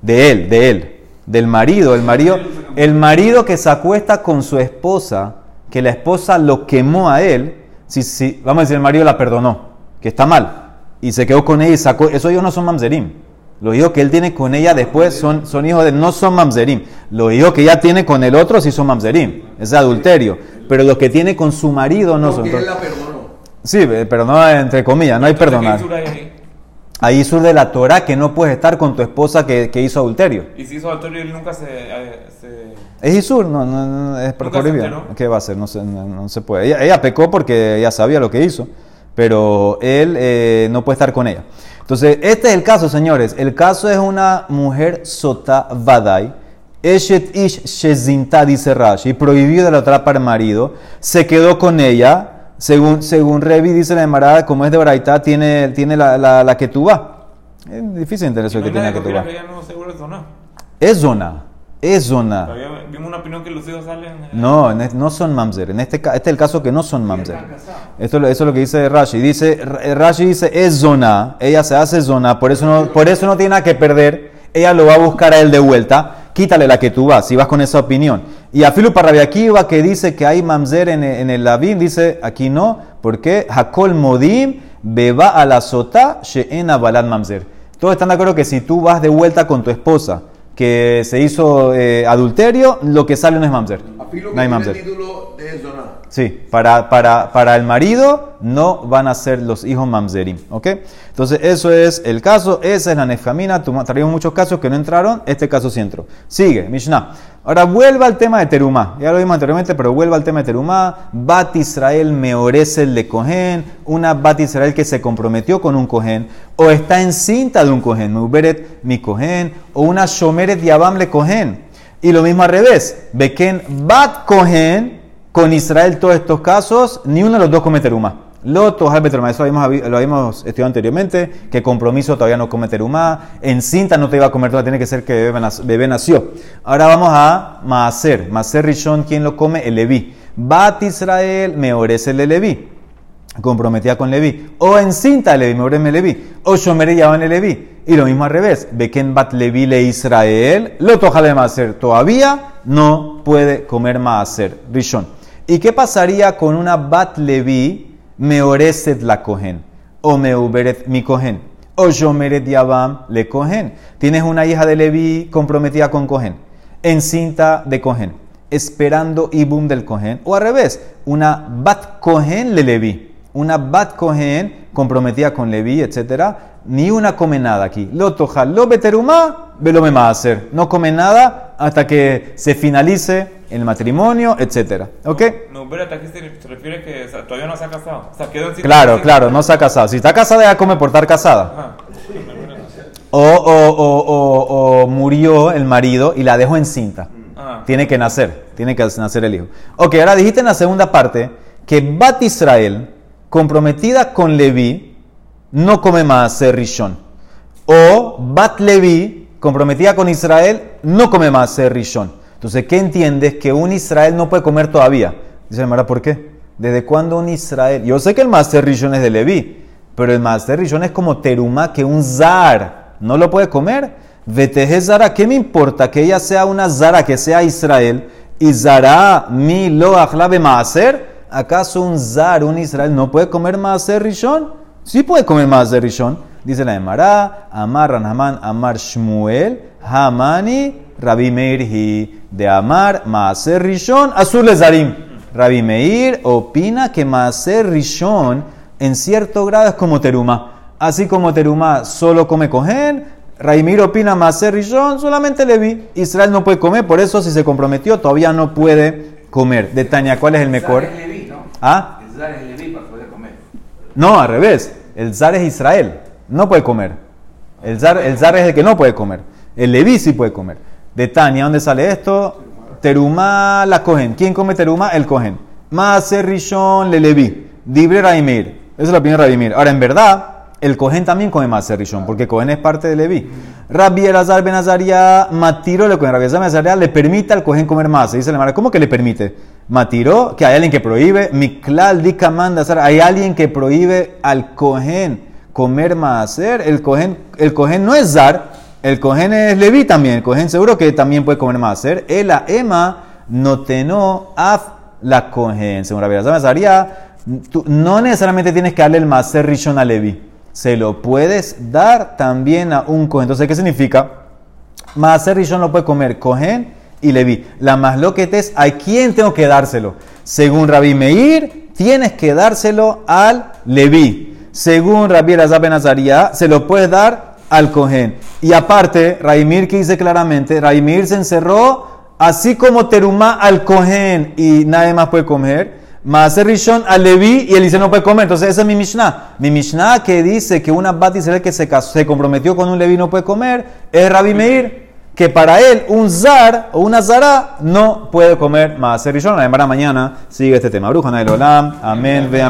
de 0.00 0.30
él, 0.30 0.48
de 0.48 0.70
él, 0.70 0.96
del 1.26 1.48
marido, 1.48 1.96
el 1.96 2.02
marido, 2.02 2.38
el 2.76 2.94
marido 2.94 3.44
que 3.44 3.56
se 3.56 3.70
acuesta 3.70 4.22
con 4.22 4.44
su 4.44 4.56
esposa, 4.58 5.34
que 5.68 5.82
la 5.82 5.90
esposa 5.90 6.38
lo 6.38 6.64
quemó 6.64 7.10
a 7.10 7.22
él, 7.22 7.56
si, 7.88 8.02
si, 8.02 8.40
vamos 8.44 8.60
a 8.60 8.64
decir, 8.64 8.76
el 8.76 8.82
marido 8.82 9.04
la 9.04 9.18
perdonó, 9.18 9.70
que 10.00 10.08
está 10.08 10.26
mal, 10.26 10.76
y 11.00 11.10
se 11.12 11.26
quedó 11.26 11.44
con 11.44 11.60
ella 11.60 11.74
y 11.74 11.78
sacó, 11.78 12.08
eso 12.08 12.28
ellos 12.28 12.42
no 12.42 12.52
son 12.52 12.64
mamzerim. 12.64 13.12
Los 13.60 13.74
hijos 13.74 13.90
que 13.90 14.00
él 14.00 14.10
tiene 14.10 14.34
con 14.34 14.54
ella 14.54 14.72
después 14.72 15.14
son, 15.14 15.44
son 15.44 15.66
hijos 15.66 15.84
de 15.84 15.90
no 15.90 16.12
son 16.12 16.34
mamzerim. 16.34 16.84
Los 17.10 17.32
hijos 17.32 17.52
que 17.52 17.62
ella 17.62 17.80
tiene 17.80 18.04
con 18.04 18.22
el 18.22 18.36
otro 18.36 18.60
sí 18.60 18.70
son 18.70 18.86
mamzerim. 18.86 19.42
Es 19.58 19.72
adulterio. 19.72 20.38
Pero 20.68 20.84
los 20.84 20.96
que 20.96 21.10
tiene 21.10 21.34
con 21.34 21.50
su 21.50 21.72
marido 21.72 22.18
no 22.18 22.30
son. 22.30 22.42
Porque 22.42 22.58
él 22.58 22.66
la 22.66 22.78
perdonó. 22.78 23.18
Sí, 23.64 23.78
eh, 23.78 24.06
pero 24.08 24.24
no 24.24 24.48
entre 24.48 24.84
comillas, 24.84 25.20
no 25.20 25.26
hay 25.26 25.34
perdonar. 25.34 25.80
¿Qué 27.00 27.12
isur 27.12 27.12
hay 27.12 27.14
ahí? 27.14 27.18
Ahí 27.18 27.24
sur 27.24 27.40
de 27.42 27.52
la 27.54 27.72
Torah 27.72 28.04
que 28.04 28.16
no 28.16 28.34
puedes 28.34 28.54
estar 28.54 28.76
con 28.78 28.96
tu 28.96 29.02
esposa 29.02 29.46
que, 29.46 29.70
que 29.70 29.80
hizo 29.80 30.00
adulterio. 30.00 30.46
Y 30.56 30.66
si 30.66 30.76
hizo 30.76 30.88
adulterio 30.90 31.22
él 31.22 31.32
nunca 31.32 31.52
se... 31.54 31.66
eh, 31.68 32.26
se- 32.40 32.74
Es 33.00 33.14
Isur, 33.14 33.46
no, 33.46 33.64
no, 33.64 33.86
no, 33.86 34.20
es 34.20 34.32
prohibido. 34.32 35.04
¿Qué 35.16 35.28
va 35.28 35.36
a 35.36 35.38
hacer? 35.38 35.56
No 35.56 35.66
se, 35.66 35.82
no, 35.84 36.04
no 36.04 36.28
se 36.28 36.40
puede. 36.40 36.66
Ella, 36.66 36.82
ella 36.82 37.00
pecó 37.00 37.30
porque 37.30 37.76
ella 37.78 37.90
sabía 37.90 38.18
lo 38.20 38.30
que 38.30 38.42
hizo, 38.44 38.66
pero 39.14 39.78
él 39.80 40.16
eh, 40.18 40.68
no 40.70 40.84
puede 40.84 40.94
estar 40.94 41.12
con 41.12 41.26
ella. 41.28 41.44
Entonces, 41.80 42.18
este 42.22 42.48
es 42.48 42.54
el 42.54 42.62
caso, 42.62 42.88
señores. 42.88 43.34
El 43.38 43.54
caso 43.54 43.88
es 43.88 43.98
una 43.98 44.44
mujer 44.48 45.02
sota 45.04 45.68
vadai. 45.70 46.34
Eshet 46.82 47.34
ish 47.34 47.64
shezinta, 47.64 48.44
dice 48.44 48.74
Rashi, 48.74 49.12
prohibido 49.12 49.64
de 49.64 49.70
la 49.72 49.78
otra 49.78 50.04
para 50.04 50.18
el 50.18 50.24
marido. 50.24 50.74
Se 51.00 51.26
quedó 51.26 51.58
con 51.58 51.80
ella. 51.80 52.37
Según, 52.58 53.02
según 53.02 53.40
Revi, 53.40 53.72
dice 53.72 53.94
la 53.94 54.02
Emara, 54.02 54.44
como 54.44 54.64
es 54.64 54.70
de 54.70 54.78
Braita, 54.78 55.22
tiene, 55.22 55.68
tiene 55.68 55.96
la, 55.96 56.18
la, 56.18 56.42
la 56.44 56.56
que 56.56 56.68
tú 56.68 56.84
vas. 56.84 57.00
Es 57.70 57.94
difícil 57.94 58.26
entender 58.28 58.46
eso 58.46 58.58
No 58.58 58.64
que 58.64 58.70
tiene 58.70 58.88
la 58.88 58.92
que 58.92 59.00
tú 59.00 59.12
vas. 59.12 59.24
no. 60.08 60.24
Es 60.80 60.98
zona. 60.98 61.44
Es 61.80 62.06
zona. 62.06 62.46
Todavía 62.46 62.68
vimos 62.90 63.06
una 63.08 63.18
opinión 63.18 63.44
que 63.44 63.50
los 63.50 63.68
hijos 63.68 63.84
salen... 63.84 64.12
eh, 64.24 64.28
No, 64.32 64.74
no 64.74 65.10
son 65.10 65.32
mamzer. 65.34 65.70
En 65.70 65.78
este, 65.78 65.96
este 65.96 66.10
es 66.16 66.26
el 66.26 66.36
caso 66.36 66.60
que 66.60 66.72
no 66.72 66.82
son 66.82 67.04
mamzer. 67.04 67.38
Esto, 68.00 68.18
eso 68.18 68.28
es 68.28 68.40
lo 68.40 68.52
que 68.52 68.60
dice 68.60 68.88
Rashi. 68.88 69.18
Dice, 69.18 69.56
Rashi 69.94 70.24
dice, 70.24 70.50
es 70.52 70.74
zona. 70.78 71.36
Ella 71.38 71.62
se 71.62 71.76
hace 71.76 72.02
zona. 72.02 72.40
Por 72.40 72.50
eso, 72.50 72.66
no, 72.66 72.92
por 72.92 73.08
eso 73.08 73.26
no 73.26 73.36
tiene 73.36 73.50
nada 73.50 73.62
que 73.62 73.76
perder. 73.76 74.32
Ella 74.52 74.74
lo 74.74 74.86
va 74.86 74.94
a 74.94 74.98
buscar 74.98 75.32
a 75.32 75.38
él 75.38 75.52
de 75.52 75.60
vuelta. 75.60 76.17
Quítale 76.38 76.68
la 76.68 76.78
que 76.78 76.92
tú 76.92 77.06
vas, 77.06 77.26
si 77.26 77.34
vas 77.34 77.48
con 77.48 77.60
esa 77.60 77.80
opinión. 77.80 78.22
Y 78.52 78.62
a 78.62 78.70
Filu 78.70 78.92
Parrabiakiva, 78.92 79.66
que 79.66 79.82
dice 79.82 80.14
que 80.14 80.24
hay 80.24 80.40
mamzer 80.40 80.88
en, 80.88 81.02
en 81.02 81.30
el 81.30 81.42
Lavim, 81.42 81.80
dice, 81.80 82.20
aquí 82.22 82.48
no. 82.48 82.78
porque 83.00 83.44
Hakol 83.50 83.92
modim 83.92 84.60
beba 84.80 85.30
a 85.30 85.44
la 85.44 85.60
sota 85.60 86.20
she'en 86.22 86.70
abalad 86.70 87.06
mamzer. 87.06 87.44
Todos 87.80 87.90
están 87.94 88.10
de 88.10 88.14
acuerdo 88.14 88.36
que 88.36 88.44
si 88.44 88.60
tú 88.60 88.82
vas 88.82 89.02
de 89.02 89.08
vuelta 89.08 89.48
con 89.48 89.64
tu 89.64 89.70
esposa, 89.72 90.22
que 90.54 91.02
se 91.04 91.20
hizo 91.20 91.74
eh, 91.74 92.06
adulterio, 92.06 92.78
lo 92.82 93.04
que 93.04 93.16
sale 93.16 93.40
no 93.40 93.44
es 93.44 93.50
mamzer. 93.50 93.80
No 93.98 94.06
hay 94.40 94.44
el 94.44 94.48
mamzer. 94.48 94.74
título 94.74 95.34
de 95.36 95.58
zona. 95.58 95.97
Sí, 96.08 96.46
para, 96.50 96.88
para, 96.88 97.32
para 97.32 97.54
el 97.56 97.64
marido 97.64 98.36
no 98.40 98.86
van 98.86 99.08
a 99.08 99.14
ser 99.14 99.42
los 99.42 99.64
hijos 99.64 99.86
mamzerim, 99.86 100.38
¿ok? 100.48 100.66
Entonces, 101.08 101.40
eso 101.42 101.70
es 101.70 102.00
el 102.04 102.22
caso, 102.22 102.60
esa 102.62 102.92
es 102.92 102.96
la 102.96 103.04
nefamina. 103.04 103.62
Traímos 103.62 104.12
muchos 104.12 104.32
casos 104.32 104.58
que 104.58 104.70
no 104.70 104.76
entraron, 104.76 105.22
este 105.26 105.48
caso 105.48 105.68
sí 105.68 105.80
entró. 105.80 106.06
Sigue, 106.28 106.62
Mishnah. 106.68 107.14
Ahora 107.44 107.64
vuelva 107.64 108.06
al 108.06 108.16
tema 108.16 108.38
de 108.38 108.46
Terumá. 108.46 108.96
Ya 109.00 109.12
lo 109.12 109.18
vimos 109.18 109.34
anteriormente, 109.34 109.74
pero 109.74 109.92
vuelva 109.92 110.16
al 110.16 110.24
tema 110.24 110.40
de 110.40 110.46
Terumá. 110.46 111.10
Bat 111.12 111.56
Israel 111.56 112.12
meoresel 112.12 112.94
de 112.94 113.08
Cohen, 113.08 113.64
una 113.84 114.14
Bat 114.14 114.40
Israel 114.40 114.74
que 114.74 114.84
se 114.84 115.00
comprometió 115.00 115.60
con 115.60 115.74
un 115.74 115.86
Cohen, 115.86 116.28
o 116.56 116.70
está 116.70 117.00
encinta 117.02 117.64
de 117.64 117.70
un 117.70 117.80
Cohen, 117.80 118.12
Meuberet 118.14 118.82
mi 118.82 118.98
Cohen, 119.00 119.52
o 119.74 119.82
una 119.82 120.06
Shomeret 120.06 120.62
Yabam 120.62 120.96
le 120.96 121.10
Cohen. 121.10 121.64
Y 122.00 122.12
lo 122.12 122.22
mismo 122.22 122.44
al 122.44 122.50
revés, 122.50 123.08
Beken 123.12 123.62
Bat 123.86 124.24
Cohen 124.24 124.97
con 125.32 125.52
Israel 125.52 125.98
todos 125.98 126.14
estos 126.14 126.40
casos, 126.40 127.00
ni 127.04 127.22
uno 127.22 127.32
de 127.34 127.38
los 127.40 127.50
dos 127.50 127.62
come 127.62 127.80
terumá. 127.80 128.24
Loto, 128.44 128.88
Terumá, 129.10 129.30
eso 129.30 129.44
lo 129.44 129.96
habíamos, 129.96 130.46
estudiado 130.46 130.66
anteriormente, 130.66 131.48
que 131.50 131.60
compromiso 131.60 132.14
todavía 132.14 132.36
no 132.36 132.48
come 132.48 132.68
terumá, 132.68 133.30
en 133.42 133.60
cinta 133.60 133.98
no 133.98 134.08
te 134.08 134.16
iba 134.16 134.26
a 134.26 134.30
comer 134.30 134.52
toda, 134.52 134.62
tiene 134.62 134.78
que 134.78 134.86
ser 134.86 135.04
que 135.04 135.12
bebé, 135.12 135.40
nac- 135.40 135.64
bebé 135.64 135.88
nació. 135.88 136.32
Ahora 136.62 136.86
vamos 136.86 137.08
a 137.10 137.60
Maaser, 137.64 138.30
Maaser 138.30 138.64
Rishon, 138.64 139.02
¿quién 139.02 139.24
lo 139.24 139.36
come? 139.36 139.66
El 139.66 139.74
Leví. 139.74 140.14
Bat 140.36 140.84
Israel, 140.84 141.54
me 141.56 141.72
orece 141.74 142.12
el 142.12 142.18
Leví 142.28 142.68
comprometida 143.40 143.96
con 143.96 144.10
Leví, 144.10 144.54
o 144.58 144.78
en 144.78 144.92
cinta 144.92 145.36
Leví, 145.36 145.54
me 145.78 145.92
Leví, 145.92 146.30
o 146.44 146.56
Shomer 146.56 146.94
Yavan 146.94 147.20
le 147.20 147.28
Leví. 147.28 147.68
Y 147.86 147.96
lo 147.96 148.04
mismo 148.04 148.24
al 148.24 148.30
revés, 148.30 148.68
Beken 148.70 149.14
Bat 149.14 149.32
Leví 149.32 149.66
le 149.66 149.82
Israel, 149.82 150.74
lo 150.78 150.98
tojale 150.98 151.34
Maaser, 151.34 151.74
todavía 151.74 152.54
no 152.64 153.22
puede 153.24 153.64
comer 153.64 153.98
Maaser, 153.98 154.60
Rishon. 154.72 155.17
¿Y 155.50 155.60
qué 155.60 155.72
pasaría 155.72 156.36
con 156.36 156.54
una 156.54 156.76
Bat 156.76 157.16
Leví, 157.16 157.96
Meoreset 158.18 159.00
la 159.00 159.22
Cohen, 159.22 159.64
o 160.02 160.18
Meuberet 160.18 160.86
mi 160.88 161.02
Cohen, 161.02 161.40
o 161.74 161.88
Shomeret 161.88 162.46
Yavam 162.46 163.06
le 163.08 163.30
Cohen? 163.30 163.72
Tienes 163.96 164.24
una 164.24 164.44
hija 164.44 164.66
de 164.66 164.76
Leví 164.76 165.30
comprometida 165.30 165.90
con 165.90 166.06
Cohen, 166.06 166.36
encinta 166.82 167.62
de 167.64 167.80
Cohen, 167.80 168.12
esperando 168.50 169.30
Ibum 169.32 169.68
del 169.68 169.86
Cohen, 169.86 170.20
o 170.24 170.34
al 170.34 170.42
revés, 170.42 170.82
una 171.06 171.48
Bat 171.48 171.98
Cohen 172.00 172.54
le 172.54 172.62
Leví 172.62 173.08
una 173.38 173.56
bat 173.56 173.94
cohen 173.94 174.66
comprometida 174.72 175.32
con 175.32 175.50
Leví, 175.50 175.80
etcétera, 175.80 176.58
ni 176.64 176.90
una 176.90 177.14
come 177.14 177.38
nada 177.38 177.64
aquí. 177.64 177.88
Lo 177.92 178.14
toja, 178.14 178.44
lo 178.44 178.66
beterumá, 178.66 179.54
me 179.60 180.00
hacer. 180.00 180.48
No 180.52 180.68
come 180.68 180.90
nada 180.90 181.54
hasta 181.56 181.86
que 181.86 182.32
se 182.34 182.56
finalice 182.56 183.37
el 183.50 183.64
matrimonio, 183.64 184.36
etcétera. 184.38 184.88
¿Ok? 185.04 185.22
No, 185.52 185.62
espérate, 185.64 185.94
aquí 185.94 186.06
se, 186.08 186.48
refiere 186.48 186.82
que 186.84 187.04
o 187.04 187.08
sea, 187.08 187.26
todavía 187.26 187.46
no 187.46 187.56
se 187.56 187.64
ha 187.64 187.68
casado. 187.68 188.10
O 188.12 188.16
sea, 188.16 188.30
quedó 188.30 188.48
en 188.50 188.56
cita- 188.56 188.68
Claro, 188.68 189.00
claro, 189.00 189.30
no 189.30 189.42
se 189.42 189.52
ha 189.52 189.58
casado. 189.58 189.88
Si 189.88 189.96
está 189.96 190.12
casada, 190.12 190.42
ya 190.42 190.56
come 190.56 190.76
por 190.76 190.88
estar 190.90 191.06
casada. 191.06 191.52
Ajá. 191.56 191.76
O, 193.10 193.20
o, 193.20 193.68
o, 193.70 193.98
o, 194.00 194.82
o 194.82 194.86
murió 194.86 195.50
el 195.52 195.64
marido 195.64 196.12
y 196.14 196.22
la 196.22 196.36
dejó 196.36 196.56
encinta. 196.56 197.08
Ajá. 197.36 197.62
Tiene 197.64 197.86
que 197.86 197.96
nacer, 197.96 198.46
tiene 198.54 198.76
que 198.76 198.84
nacer 198.98 199.24
el 199.24 199.34
hijo. 199.34 199.46
Ok, 199.76 199.94
ahora 199.94 200.14
dijiste 200.14 200.40
en 200.40 200.46
la 200.46 200.54
segunda 200.54 200.92
parte 200.92 201.30
que 201.66 201.80
Bat 201.80 202.22
Israel, 202.22 202.90
comprometida 203.30 204.12
con 204.12 204.36
Leví, 204.36 204.96
no 205.52 205.80
come 205.80 206.04
más 206.04 206.40
Rishon. 206.42 206.98
O 207.64 208.16
Bat 208.18 208.60
Leví, 208.60 209.28
comprometida 209.40 209.94
con 209.94 210.08
Israel, 210.08 210.72
no 210.82 211.08
come 211.08 211.30
más 211.30 211.58
Rishon. 211.58 212.17
Entonces, 212.38 212.66
¿qué 212.66 212.78
entiendes? 212.78 213.34
Que 213.34 213.52
un 213.52 213.72
Israel 213.72 214.14
no 214.14 214.28
puede 214.28 214.44
comer 214.44 214.68
todavía. 214.68 215.12
Dice 215.50 215.66
Mara, 215.66 215.84
¿por 215.84 216.00
qué? 216.00 216.30
¿Desde 216.56 216.84
cuándo 216.84 217.18
un 217.18 217.28
Israel? 217.28 217.82
Yo 217.82 217.98
sé 217.98 218.14
que 218.14 218.20
el 218.20 218.28
Master 218.28 218.64
Rishon 218.64 218.94
es 218.94 219.02
de 219.02 219.10
Leví, 219.10 219.66
pero 219.96 220.12
el 220.12 220.20
Master 220.20 220.60
Rishon 220.60 220.84
es 220.84 220.92
como 220.92 221.18
teruma 221.18 221.72
que 221.72 221.82
un 221.82 222.00
zar 222.04 222.94
no 223.00 223.16
lo 223.16 223.28
puede 223.28 223.48
comer. 223.48 223.96
Veteje 224.24 224.80
zara, 224.80 225.12
¿qué 225.12 225.26
me 225.26 225.34
importa 225.34 225.90
que 225.90 226.00
ella 226.00 226.20
sea 226.20 226.44
una 226.44 226.70
zara, 226.70 227.04
que 227.04 227.18
sea 227.18 227.42
Israel? 227.42 228.08
Y 228.38 228.52
zara 228.52 229.26
mi 229.30 229.68
lo 229.68 229.98
achlabe 229.98 230.38
maaser. 230.38 231.24
¿Acaso 231.28 231.82
un 231.82 231.98
zar, 231.98 232.44
un 232.44 232.56
Israel, 232.56 232.94
no 232.94 233.10
puede 233.10 233.28
comer 233.28 233.58
maaser 233.58 234.00
rishon? 234.00 234.52
Sí 234.84 235.02
puede 235.02 235.24
comer 235.24 235.48
maaser 235.48 235.82
rishon. 235.82 236.16
Dice 236.44 236.64
la 236.64 236.76
Emara, 236.76 237.48
Amar 237.50 237.90
Ranhaman, 237.90 238.38
Amar 238.42 238.76
Shmuel, 238.78 239.60
Hamani, 239.82 240.82
Rabbi 241.00 241.32
Meir 241.32 241.62
hi. 241.62 242.17
De 242.30 242.48
Amar, 242.48 243.02
maaser 243.06 243.62
rishon, 243.62 244.12
azul 244.14 244.44
le 244.44 244.56
zarim. 244.56 244.94
Rabbi 245.34 245.62
Meir 245.62 246.20
opina 246.22 246.92
que 246.92 247.04
maaser 247.04 247.68
rishon 247.68 248.44
en 248.78 248.96
cierto 248.96 249.44
grado 249.44 249.68
es 249.68 249.74
como 249.74 250.00
teruma. 250.00 250.52
Así 250.78 251.06
como 251.06 251.34
teruma 251.34 251.84
solo 251.84 252.28
come 252.28 252.48
cohen, 252.48 253.04
Raimir 253.38 253.80
opina 253.80 254.16
Maser 254.16 254.54
Rishon, 254.54 254.98
solamente 254.98 255.46
Levi. 255.46 255.88
Israel 255.94 256.32
no 256.32 256.42
puede 256.42 256.58
comer, 256.58 256.86
por 256.86 257.00
eso 257.00 257.22
si 257.22 257.30
se 257.30 257.44
comprometió 257.44 258.00
todavía 258.00 258.32
no 258.32 258.52
puede 258.52 259.26
comer. 259.30 259.72
De 259.72 259.84
Tania, 259.84 260.18
¿cuál 260.18 260.34
es 260.34 260.42
el 260.42 260.50
mejor? 260.50 260.84
Es 260.84 260.96
Leví, 260.96 261.26
¿no? 261.28 261.36
¿Ah? 261.62 262.00
El 262.04 262.16
Zar 262.16 262.30
es 262.32 262.42
Leví 262.42 262.72
para 262.72 262.86
poder 262.86 263.06
comer. 263.08 263.32
No, 263.94 264.20
al 264.20 264.28
revés. 264.28 264.74
El 264.96 265.14
zar 265.14 265.36
es 265.36 265.42
Israel, 265.42 266.00
no 266.28 266.48
puede 266.48 266.64
comer. 266.64 266.92
El 267.62 267.78
zar, 267.78 267.98
el 267.98 268.18
zar 268.18 268.36
es 268.36 268.48
el 268.48 268.54
que 268.54 268.64
no 268.64 268.76
puede 268.76 268.94
comer. 268.94 269.20
El 269.54 269.70
Leví 269.70 270.00
sí 270.00 270.12
puede 270.12 270.32
comer. 270.32 270.56
De 270.98 271.06
Tania, 271.06 271.44
¿dónde 271.44 271.60
sale 271.60 271.92
esto? 271.92 272.42
Terumá 272.80 273.64
la 273.68 273.84
cogen. 273.84 274.14
¿Quién 274.14 274.34
come 274.34 274.56
terumá? 274.56 274.88
El 274.88 275.06
cogen. 275.06 275.38
Maser 275.70 276.26
Rishon 276.26 276.90
le 276.90 276.98
Leví. 276.98 277.50
Dibre 277.64 278.02
Raimir. 278.02 278.72
Esa 278.76 278.82
es 278.82 278.90
la 278.90 278.98
opinión 278.98 279.20
de 279.20 279.28
Raimir. 279.28 279.54
Ahora, 279.54 279.70
en 279.70 279.78
verdad, 279.78 280.26
el 280.60 280.76
cohen 280.76 281.04
también 281.04 281.30
come 281.30 281.46
Maser 281.46 281.78
Rishon, 281.78 282.04
porque 282.04 282.26
cohen 282.26 282.50
es 282.50 282.58
parte 282.58 282.88
de 282.88 282.96
Leví. 282.96 283.30
Rabbi 283.68 284.06
Elazar 284.06 284.42
Ben 284.42 284.56
Azaria 284.56 285.28
Matiro 285.30 285.86
le 285.86 285.98
cohen. 285.98 286.10
Rabbi 286.10 286.24
Elazar 286.24 286.40
Ben 286.40 286.48
Azaria 286.48 286.74
le 286.74 286.88
permite 286.88 287.32
al 287.32 287.44
cohen 287.44 287.64
comer 287.64 287.86
más. 287.86 288.10
Dice 288.10 288.32
la 288.32 288.38
Mara, 288.38 288.52
¿cómo 288.52 288.68
que 288.68 288.80
le 288.80 288.88
permite? 288.88 289.36
Matiro, 289.68 290.34
que 290.34 290.46
hay 290.46 290.56
alguien 290.56 290.72
que 290.72 290.80
prohíbe. 290.80 291.30
Miklal 291.32 292.02
di 292.02 292.16
manda 292.32 292.64
Hay 292.82 292.98
alguien 292.98 293.36
que 293.36 293.46
prohíbe 293.46 294.16
al 294.20 294.56
cohen 294.56 295.22
comer 295.52 295.94
maaser. 295.94 296.60
El 296.60 296.82
cohen, 296.82 297.18
el 297.36 297.54
cohen 297.54 297.86
no 297.86 297.94
es 297.94 298.14
zar, 298.14 298.57
el 298.82 299.00
cohen 299.00 299.32
es 299.32 299.58
leví 299.58 299.84
también. 299.84 300.16
El 300.16 300.22
cohen 300.22 300.48
seguro 300.48 300.78
que 300.78 300.92
también 300.92 301.24
puede 301.24 301.38
comer 301.38 301.58
maaser. 301.58 302.04
El 302.08 302.30
ema 302.46 303.04
no 303.28 303.60
tenó 303.60 304.32
af 304.36 304.62
la 305.02 305.30
cohen. 305.30 305.84
Según 305.84 306.02
Rabbi 306.02 306.16
tú 307.50 307.64
no 307.66 308.00
necesariamente 308.00 308.52
tienes 308.52 308.74
que 308.74 308.82
darle 308.82 308.98
el 308.98 309.06
maaser 309.06 309.46
rishon 309.46 309.78
a 309.78 309.84
leví. 309.84 310.22
se 310.52 310.76
lo 310.76 311.02
puedes 311.02 311.70
dar 311.70 312.16
también 312.16 312.72
a 312.72 312.82
un 312.86 313.06
cohen. 313.06 313.24
Entonces, 313.24 313.46
¿qué 313.46 313.54
significa? 313.54 314.10
Maaser 314.94 315.36
Rishon 315.36 315.60
lo 315.60 315.70
puede 315.70 315.84
comer 315.84 316.18
cohen 316.18 316.74
y 317.00 317.12
Levi. 317.12 317.46
La 317.60 317.76
más 317.76 317.98
lo 317.98 318.14
que 318.14 318.28
es, 318.32 318.52
¿a 318.56 318.70
quién 318.70 319.14
tengo 319.14 319.34
que 319.34 319.46
dárselo? 319.46 319.94
Según 320.24 320.68
Rabbi 320.68 320.94
Meir, 320.94 321.70
tienes 321.76 322.12
que 322.12 322.34
dárselo 322.34 323.04
al 323.06 323.52
Levi. 323.64 324.48
Según 324.50 325.08
Rabbi 325.10 325.34
Elazar 325.34 326.34
se 326.34 326.48
lo 326.48 326.66
puedes 326.66 326.90
dar 326.90 327.27
al 327.50 327.70
cohen. 327.70 328.16
Y 328.40 328.52
aparte, 328.52 329.18
Raimir 329.20 329.66
que 329.68 329.78
dice 329.78 329.96
claramente, 329.96 330.60
Raimir 330.60 331.06
se 331.06 331.14
encerró 331.16 331.86
así 332.18 332.56
como 332.56 332.88
Terumá 332.88 333.34
al 333.34 333.64
cohen 333.64 334.34
y 334.36 334.64
nadie 334.64 334.92
más 334.94 335.08
puede 335.08 335.24
comer. 335.24 335.78
Maaser 336.04 336.46
Rishon 336.46 336.84
al 336.86 337.02
Levi 337.02 337.46
y 337.50 337.54
Eliseo 337.54 337.80
no 337.80 337.90
puede 337.90 338.02
comer. 338.02 338.22
Entonces, 338.22 338.48
esa 338.48 338.62
es 338.62 338.66
mi 338.66 338.76
Mishnah. 338.76 339.34
Mi 339.38 339.50
Mishnah 339.50 340.02
que 340.02 340.22
dice 340.22 340.62
que 340.62 340.70
una 340.70 340.92
Bat 340.92 341.16
Israel 341.16 341.42
que 341.42 341.52
se, 341.52 341.68
casó- 341.68 341.92
se 341.92 342.06
comprometió 342.06 342.56
con 342.56 342.68
un 342.68 342.78
Levi 342.78 342.96
no 342.96 343.10
puede 343.10 343.24
comer 343.24 343.64
es 343.92 344.10
Rabbi 344.10 344.32
Meir. 344.34 344.88
Que 345.14 345.28
para 345.28 345.58
él 345.60 345.82
un 345.88 346.08
zar 346.08 346.68
o 346.72 346.78
una 346.78 347.02
zara 347.02 347.56
no 347.60 348.08
puede 348.08 348.38
comer 348.38 348.78
Maaser 348.78 349.12
Rishon. 349.12 349.34
La 349.36 349.42
demora 349.42 349.66
mañana 349.66 350.18
sigue 350.28 350.54
este 350.54 350.70
tema. 350.70 350.88
Bruja 350.90 351.08
Olam. 351.08 351.74
Amén. 351.82 352.28
Ve 352.30 352.40
amén. 352.40 352.46